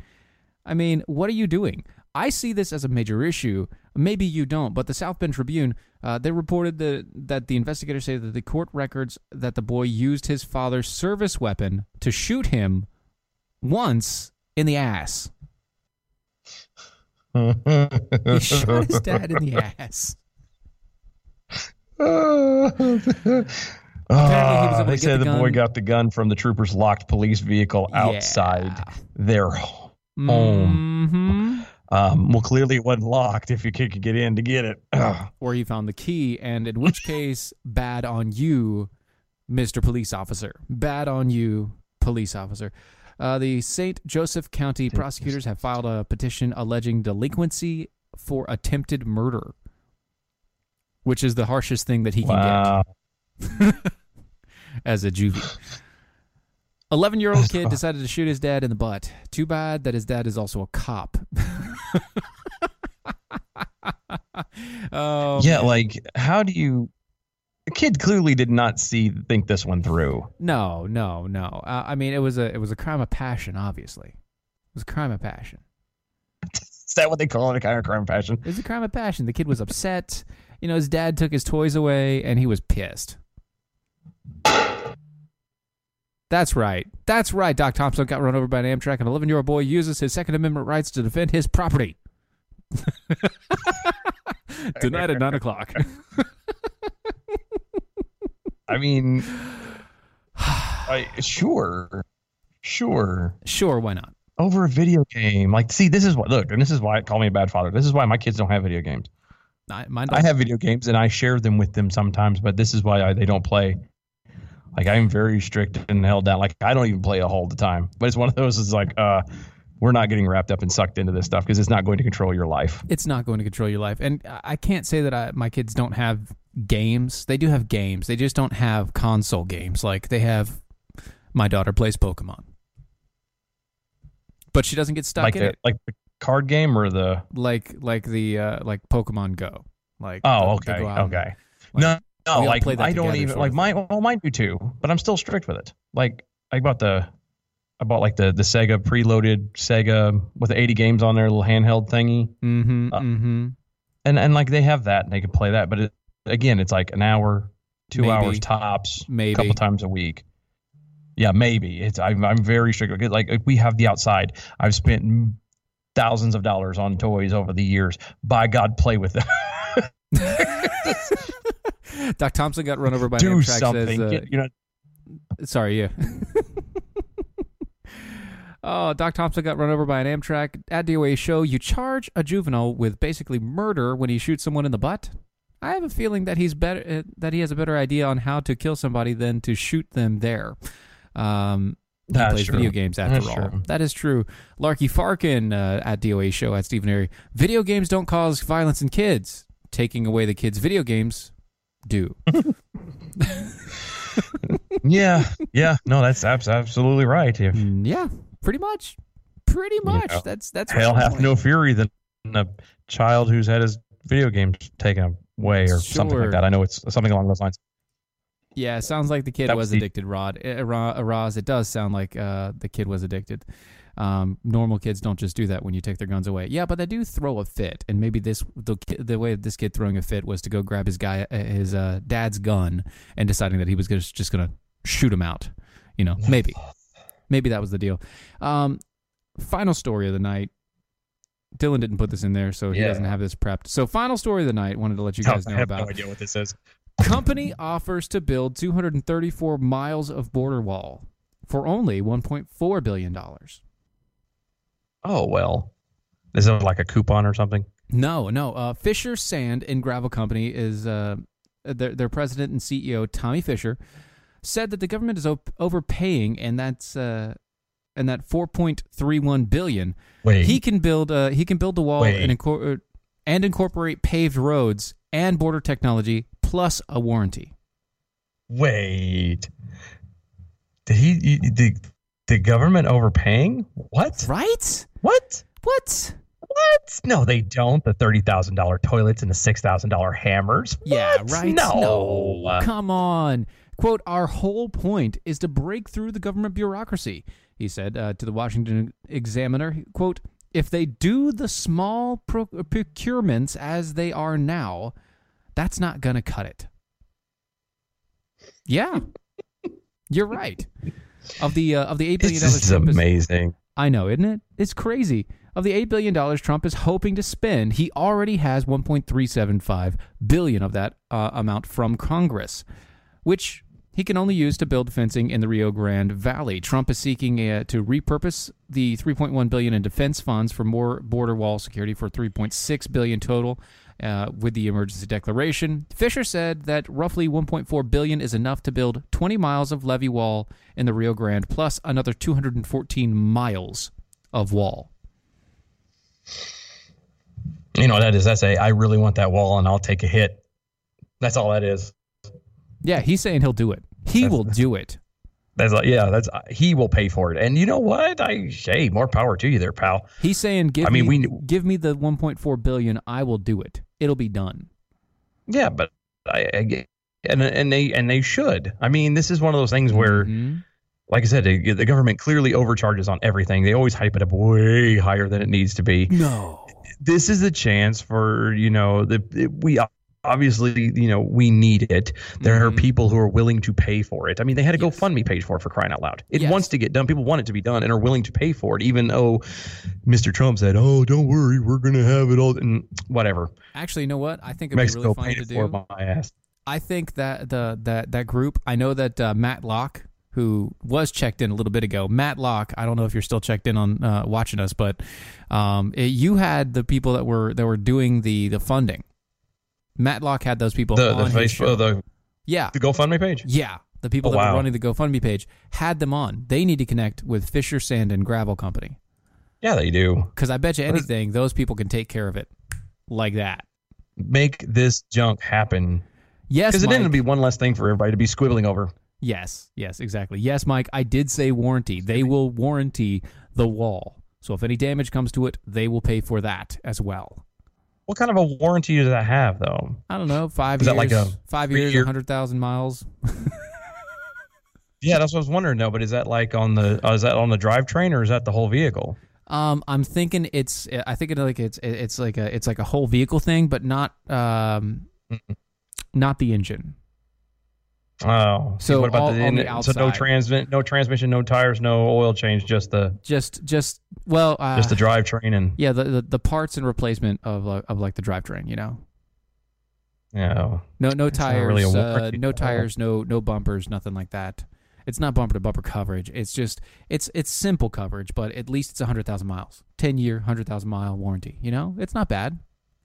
[0.65, 1.83] I mean, what are you doing?
[2.15, 3.67] I see this as a major issue.
[3.95, 8.05] Maybe you don't, but the South Bend Tribune uh, they reported that that the investigators
[8.05, 12.47] say that the court records that the boy used his father's service weapon to shoot
[12.47, 12.85] him
[13.61, 15.31] once in the ass.
[17.35, 20.15] He shot his dad in the ass.
[24.09, 26.35] Apparently he was able to they say the the, boy got the gun from the
[26.35, 28.71] trooper's locked police vehicle outside
[29.15, 29.91] their home.
[30.19, 31.61] Mm-hmm.
[31.91, 34.83] Um, well, clearly it wasn't locked if you could get in to get it.
[35.39, 38.89] Or he found the key, and in which case, bad on you,
[39.51, 39.81] Mr.
[39.81, 40.53] Police Officer.
[40.69, 42.71] Bad on you, police officer.
[43.19, 44.05] Uh, the St.
[44.07, 49.53] Joseph County prosecutors have filed a petition alleging delinquency for attempted murder,
[51.03, 52.83] which is the harshest thing that he can Wow.
[53.59, 53.75] get
[54.85, 55.57] as a juvie.
[56.91, 59.11] 11 year old kid decided to shoot his dad in the butt.
[59.31, 61.17] Too bad that his dad is also a cop.
[64.91, 65.65] oh, yeah, man.
[65.65, 66.89] like how do you?
[67.65, 70.27] The kid clearly did not see think this one through.
[70.39, 71.61] No, no, no.
[71.65, 73.55] Uh, I mean, it was a it was a crime of passion.
[73.55, 75.59] Obviously, it was a crime of passion.
[76.53, 77.57] Is that what they call it?
[77.57, 78.37] A kind of crime passion?
[78.39, 79.25] It was a crime of passion.
[79.25, 80.23] The kid was upset.
[80.61, 83.17] You know, his dad took his toys away, and he was pissed.
[86.33, 86.87] That's right.
[87.05, 87.55] That's right.
[87.55, 88.99] Doc Thompson got run over by an Amtrak.
[88.99, 91.95] An 11 year old boy uses his Second Amendment rights to defend his property.
[94.81, 95.71] Tonight at nine o'clock.
[98.67, 99.23] I mean,
[100.35, 102.03] I, sure,
[102.61, 103.35] sure.
[103.45, 104.11] Sure, why not?
[104.39, 107.19] Over a video game, like, see, this is what look, and this is why call
[107.19, 107.69] me a bad father.
[107.69, 109.05] This is why my kids don't have video games.
[109.69, 112.83] I, I have video games and I share them with them sometimes, but this is
[112.83, 113.77] why I, they don't play.
[114.75, 116.39] Like I'm very strict and held down.
[116.39, 117.89] Like I don't even play a whole the time.
[117.99, 118.57] But it's one of those.
[118.57, 119.21] Is like, uh,
[119.79, 122.03] we're not getting wrapped up and sucked into this stuff because it's not going to
[122.03, 122.83] control your life.
[122.89, 123.99] it's not going to control your life.
[123.99, 126.33] And I can't say that I, my kids don't have
[126.65, 127.25] games.
[127.25, 128.07] They do have games.
[128.07, 129.83] They just don't have console games.
[129.83, 130.61] Like they have.
[131.35, 132.43] My daughter plays Pokemon,
[134.53, 135.57] but she doesn't get stuck like in the it.
[135.63, 135.93] like the
[136.23, 137.23] card game or the.
[137.33, 139.65] Like like the uh, like Pokemon Go.
[139.99, 141.35] Like Oh, okay, okay.
[141.73, 143.73] like, no, no, like I don't even like my.
[143.73, 145.73] Well, mine do too, but I'm still strict with it.
[145.93, 147.07] Like I bought the.
[147.79, 151.43] I bought like the the Sega preloaded Sega with the 80 games on their little
[151.43, 152.29] handheld thingy.
[152.41, 152.93] Mm-hmm.
[152.93, 153.47] Uh, mm-hmm.
[154.05, 155.93] and and like they have that and they can play that but it,
[156.25, 157.49] again it's like an hour
[157.89, 158.11] two Maybe.
[158.11, 159.33] hours tops Maybe.
[159.33, 160.23] a couple times a week
[161.17, 165.35] yeah maybe it's i'm, I'm very strict like we have the outside i've spent
[165.95, 169.23] thousands of dollars on toys over the years by god play with them
[172.17, 173.59] Doc Thompson got run over by an do Amtrak.
[173.59, 174.47] something Says, uh, you know
[175.43, 175.89] sorry, yeah.
[178.65, 180.61] Oh, Doc Thompson got run over by an Amtrak.
[180.71, 184.71] At DOA show, you charge a juvenile with basically murder when he shoots someone in
[184.71, 185.09] the butt.
[185.61, 188.19] I have a feeling that he's better uh, that he has a better idea on
[188.19, 190.55] how to kill somebody than to shoot them there.
[191.15, 191.77] Um,
[192.07, 192.57] he That's plays true.
[192.57, 193.49] video games after That's all.
[193.49, 193.61] true.
[193.67, 194.25] That is true.
[194.59, 197.09] Larky Farkin uh, at DOA show at Stephen Airy.
[197.33, 199.45] Video games don't cause violence in kids.
[199.71, 201.31] Taking away the kids' video games
[201.87, 202.15] do.
[204.83, 205.23] yeah,
[205.53, 205.77] yeah.
[205.85, 207.39] No, that's absolutely right.
[207.39, 208.07] If Mm, yeah,
[208.43, 208.97] pretty much.
[209.45, 210.09] Pretty much.
[210.11, 211.89] know, That's that's hell hath no fury than
[212.33, 212.47] a
[212.87, 216.43] child who's had his video games taken away or something like that.
[216.43, 217.57] I know it's something along those lines.
[218.55, 220.39] Yeah, it sounds like the kid was was the- addicted, Rod.
[220.43, 223.45] Uh, Ra- uh, Roz, it does sound like uh, the kid was addicted.
[223.95, 226.47] Um, normal kids don't just do that when you take their guns away.
[226.49, 229.73] Yeah, but they do throw a fit, and maybe this the the way this kid
[229.73, 232.83] throwing a fit was to go grab his guy his uh, dad's gun
[233.17, 234.53] and deciding that he was gonna, just going to
[234.89, 235.49] shoot him out.
[235.97, 236.53] You know, maybe,
[237.29, 238.01] maybe that was the deal.
[238.41, 238.79] Um,
[239.39, 240.49] final story of the night.
[241.55, 242.87] Dylan didn't put this in there, so he Yeah.
[242.87, 243.67] doesn't have this prepped.
[243.67, 244.75] So, final story of the night.
[244.77, 245.81] Wanted to let you Oh, guys I know have about.
[245.81, 246.55] no idea what this is.
[247.01, 251.07] Company offers to build 234 miles of border wall
[251.45, 253.61] for only 1.4 billion dollars.
[255.03, 255.73] Oh well,
[256.33, 257.65] is it like a coupon or something?
[257.89, 258.53] No, no.
[258.53, 261.17] Uh, Fisher Sand and Gravel Company is uh,
[261.65, 263.77] their their president and CEO Tommy Fisher
[264.41, 267.33] said that the government is op- overpaying, and that's uh,
[267.95, 269.95] and that 4.31 billion.
[270.23, 270.45] Wait.
[270.45, 272.79] he can build uh, he can build the wall and, incor-
[273.27, 277.51] and incorporate paved roads and border technology plus a warranty.
[278.47, 279.49] Wait,
[280.85, 281.39] did he?
[281.41, 281.73] you-
[282.27, 283.65] The government overpaying?
[283.89, 284.23] What?
[284.29, 284.85] Right?
[285.01, 285.43] What?
[285.63, 286.13] What?
[286.47, 286.99] What?
[287.03, 287.83] No, they don't.
[287.83, 290.77] The thirty thousand dollar toilets and the six thousand dollar hammers.
[290.85, 291.31] Yeah, What?
[291.31, 291.53] right.
[291.55, 292.59] No.
[292.61, 293.47] Come on.
[293.77, 297.25] Quote, our whole point is to break through the government bureaucracy,
[297.57, 299.83] he said uh, to the Washington Examiner.
[299.93, 300.19] Quote,
[300.53, 304.93] if they do the small pro- procurements as they are now,
[305.55, 306.67] that's not going to cut it.
[308.65, 308.99] Yeah.
[310.09, 310.65] You're right.
[311.41, 313.55] Of the uh, of the eight billion This is Trump is- amazing.
[313.75, 314.41] I know, isn't it?
[314.57, 315.25] It's crazy.
[315.55, 319.95] Of the eight billion dollars Trump is hoping to spend, he already has 1.375
[320.25, 322.63] billion of that uh, amount from Congress,
[323.23, 323.63] which
[323.95, 326.59] he can only use to build fencing in the Rio Grande Valley.
[326.59, 331.35] Trump is seeking uh, to repurpose the 3.1 billion in defense funds for more border
[331.35, 333.59] wall security for 3.6 billion total.
[334.03, 339.01] Uh, with the emergency declaration, Fisher said that roughly 1.4 billion is enough to build
[339.11, 343.91] 20 miles of levee wall in the Rio Grande, plus another 214 miles
[344.33, 344.89] of wall.
[347.77, 348.25] You know what that is?
[348.25, 350.43] That's a I really want that wall and I'll take a hit.
[351.21, 351.93] That's all that is.
[352.83, 353.83] Yeah, he's saying he'll do it.
[354.05, 354.97] He will do it.
[355.55, 357.37] That's like, yeah, that's he will pay for it.
[357.37, 358.19] And you know what?
[358.19, 360.07] I hey, more power to you there, pal.
[360.21, 362.99] He's saying, "Give I mean, me, we- give me the 1.4 billion.
[363.05, 363.81] I will do it.
[363.99, 364.69] It'll be done."
[365.45, 365.91] Yeah, but
[366.27, 366.85] I, I
[367.29, 368.73] and and they and they should.
[368.81, 370.63] I mean, this is one of those things where, Mhm.
[371.09, 373.63] like I said, the, the government clearly overcharges on everything.
[373.63, 376.07] They always hype it up way higher than it needs to be.
[376.09, 376.65] No.
[376.99, 379.77] This is a chance for you know the we
[380.23, 382.13] obviously you know we need it.
[382.41, 382.77] There are Mhm.
[382.77, 384.39] people who are willing to pay for it.
[384.39, 386.23] I mean, they had a GoFundMe page for it for crying out loud.
[386.29, 386.51] It Yes.
[386.51, 387.07] wants to get done.
[387.07, 389.41] People want it to be done and are willing to pay for it, even though
[390.07, 390.33] Mr.
[390.33, 393.49] Trump said, "Oh, don't worry, we're going to have it all." And whatever.
[393.75, 394.39] Actually, you know what?
[394.43, 395.85] I think it'd Mexico be really fun to it for do.
[395.89, 396.31] my ass.
[396.65, 398.59] I think that the that that group.
[398.65, 402.07] I know that uh, Matt Locke, who was checked in a little bit ago.
[402.07, 402.73] Matt Locke.
[402.77, 405.01] I don't know if you're still checked in on uh, watching us, but
[405.51, 409.03] um, it- you had the people that were that were doing the the funding.
[409.97, 411.65] Matt Locke had those people The the on his show.
[411.65, 412.03] Oh, the
[412.45, 413.43] yeah, the GoFundMe page.
[413.45, 413.77] yeah.
[414.01, 414.51] The people Oh, that wow.
[414.51, 416.43] were running the GoFundMe page had them on.
[416.49, 418.99] They need to connect with Fisher Sand and Gravel Company
[419.61, 420.25] Yeah, they do.
[420.35, 422.49] because I bet you anything those people can take care of it
[423.09, 423.65] like that.
[424.17, 426.03] Make this junk happen.
[426.49, 428.91] Yes, Because it didn't be one less thing for everybody to be squibbling over.
[429.21, 430.37] Yes, yes, exactly.
[430.37, 432.01] Yes, Mike, I did say warranty.
[432.01, 433.23] They will warranty
[433.55, 434.21] the wall.
[434.41, 437.45] So if any damage comes to it, they will pay for that as well.
[438.05, 439.95] What kind of a warranty does that have, though?
[440.09, 443.05] I don't know, five Is years, that like a five years, three-year- hundred thousand miles.
[445.01, 445.77] Yeah, that's what I was wondering.
[445.77, 448.29] No, but is that like on the uh, is that on the drivetrain or is
[448.29, 449.17] that the whole vehicle?
[449.47, 450.87] Um, I'm thinking it's.
[451.05, 453.83] I think it like it's it's like a it's like a whole vehicle thing, but
[453.83, 455.07] not um,
[456.13, 456.95] not the engine.
[458.25, 462.09] Oh, So what about all the, the so no transmit, no transmission, no tires, no
[462.09, 466.21] oil change, just the Just just well, uh, just the drivetrain and yeah, the, the
[466.21, 468.69] the parts and replacement of uh, of like the drivetrain.
[468.69, 468.97] You know,
[470.33, 474.63] you know, no no tires, really uh, no tires, no no bumpers, nothing like that.
[475.05, 476.31] It's not bumper to bumper coverage.
[476.33, 480.39] It's just it's it's simple coverage, but at least it's hundred thousand miles, ten year,
[480.41, 481.59] hundred thousand mile warranty.
[481.61, 482.59] You know, it's not bad.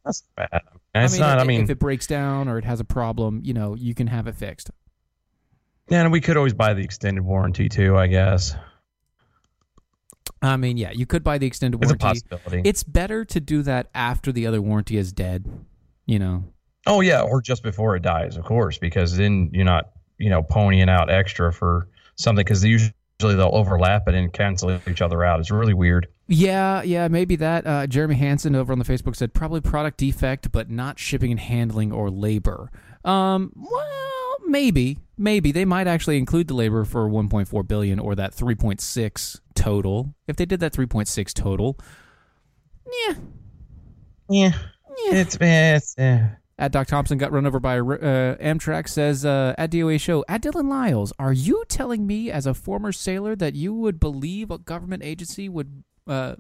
[0.05, 0.63] That's bad.
[0.95, 1.39] It's I mean, not.
[1.39, 3.95] if, I mean, if it breaks down or it has a problem, you know, you
[3.95, 4.71] can have it fixed.
[5.89, 7.97] Yeah, and we could always buy the extended warranty too.
[7.97, 8.55] I guess
[10.41, 12.21] I mean, yeah, you could buy the extended it's a warranty.
[12.29, 12.69] possibility.
[12.69, 15.47] It's better to do that after the other warranty is dead.
[16.07, 16.45] You know,
[16.87, 20.43] oh yeah, or just before it dies, of course, because then you're not you know
[20.43, 25.41] ponying out extra for something because usually they'll overlap and cancel each other out.
[25.41, 26.07] It's really weird.
[26.29, 27.67] Yeah, yeah, maybe that.
[27.67, 31.41] Uh, Jeremy Hansen over on the Facebook said probably product defect, but not shipping and
[31.41, 32.71] handling or labor.
[33.05, 34.08] Um, well,
[34.49, 40.15] maybe, maybe they might actually include the labor for 1.4 billion or that 3.6 total.
[40.27, 41.79] If they did that 3.6 total,
[43.07, 43.15] yeah,
[44.29, 44.53] Yeah,
[45.11, 45.95] it's it's.
[45.99, 46.29] eh.
[46.61, 47.83] At Doc Thompson got run over by uh,
[48.39, 52.55] Amtrak says uh, at DOA show at Dylan Lyles, are you telling me as a
[52.55, 56.35] former sailor that you would believe a government agency would uh,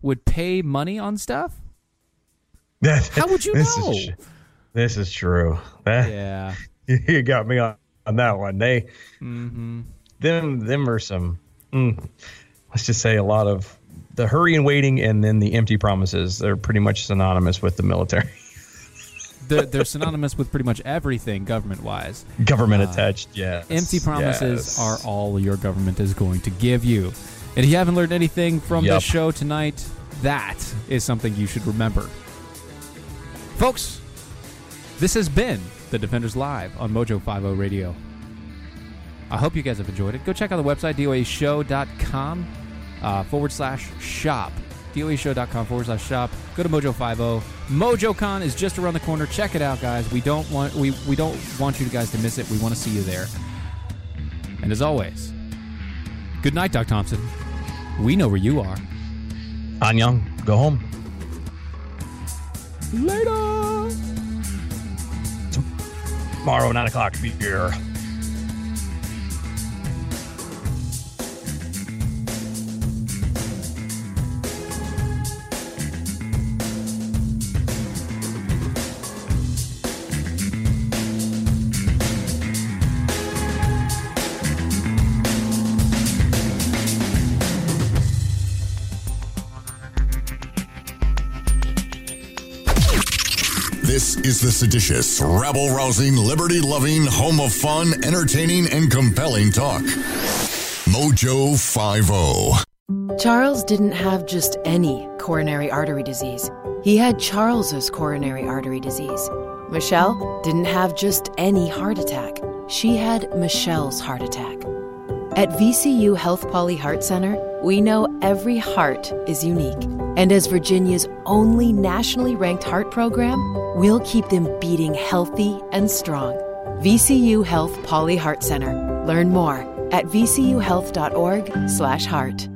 [0.00, 1.60] would pay money on stuff?
[2.82, 3.90] How would you this know?
[3.90, 4.08] Is,
[4.72, 5.58] this is true.
[5.84, 6.54] That, Yeah.
[7.08, 7.76] you got me on,
[8.06, 8.58] on that one.
[8.58, 8.86] They
[9.22, 9.82] Mm-hmm.
[10.20, 11.38] them them are some.
[11.72, 12.08] Mm,
[12.70, 13.76] let's just say a lot of
[14.14, 16.38] the hurry and waiting, and then the empty promises.
[16.38, 18.28] They're pretty much synonymous with the military,
[19.48, 22.24] They're, they're synonymous with pretty much everything government wise.
[22.44, 23.28] government attached.
[23.34, 24.80] Yeah, Empty promises yes.
[24.80, 27.06] are all your government is going to give you.
[27.56, 28.96] And if you haven't learned anything from Yup.
[28.96, 29.84] the show tonight,
[30.22, 30.56] that
[30.88, 32.08] is something you should remember.
[33.56, 34.00] Folks,
[34.98, 35.60] this has been
[35.94, 37.94] the Defenders Live on Mojo 50 Radio.
[39.30, 40.24] I hope you guys have enjoyed it.
[40.24, 42.46] Go check out the website, doashow.com
[43.00, 44.52] uh, forward slash shop.
[44.92, 46.32] doashow.com forward slash shop.
[46.56, 47.72] Go to Mojo 50.
[47.72, 49.24] MojoCon is just around the corner.
[49.26, 50.10] Check it out, guys.
[50.10, 52.50] We don't want we, we don't want you guys to miss it.
[52.50, 53.26] We want to see you there.
[54.62, 55.32] And as always,
[56.42, 57.24] good night, Doc Thompson.
[58.00, 58.76] We know where you are.
[59.80, 60.80] Han Young, go home.
[62.92, 63.53] Later.
[66.44, 67.14] Tomorrow, nine o'clock.
[67.22, 67.72] Be here.
[94.44, 99.80] The seditious, rabble rousing, liberty loving, home of fun, entertaining, and compelling talk.
[100.84, 102.62] Mojo oh.
[103.08, 103.16] 50.
[103.16, 106.50] Charles didn't have just any coronary artery disease.
[106.82, 109.30] He had Charles's coronary artery disease.
[109.70, 112.36] Michelle didn't have just any heart attack.
[112.68, 114.58] She had Michelle's heart attack.
[115.36, 120.03] At VCU Health Pauley Heart Center, we know every heart is unique.
[120.16, 123.38] And as Virginia's only nationally ranked heart program,
[123.76, 126.34] we'll keep them beating healthy and strong.
[126.82, 129.04] VCU Health Pauley Heart Center.
[129.06, 129.60] Learn more
[129.92, 132.53] at vcuhealth.org/heart.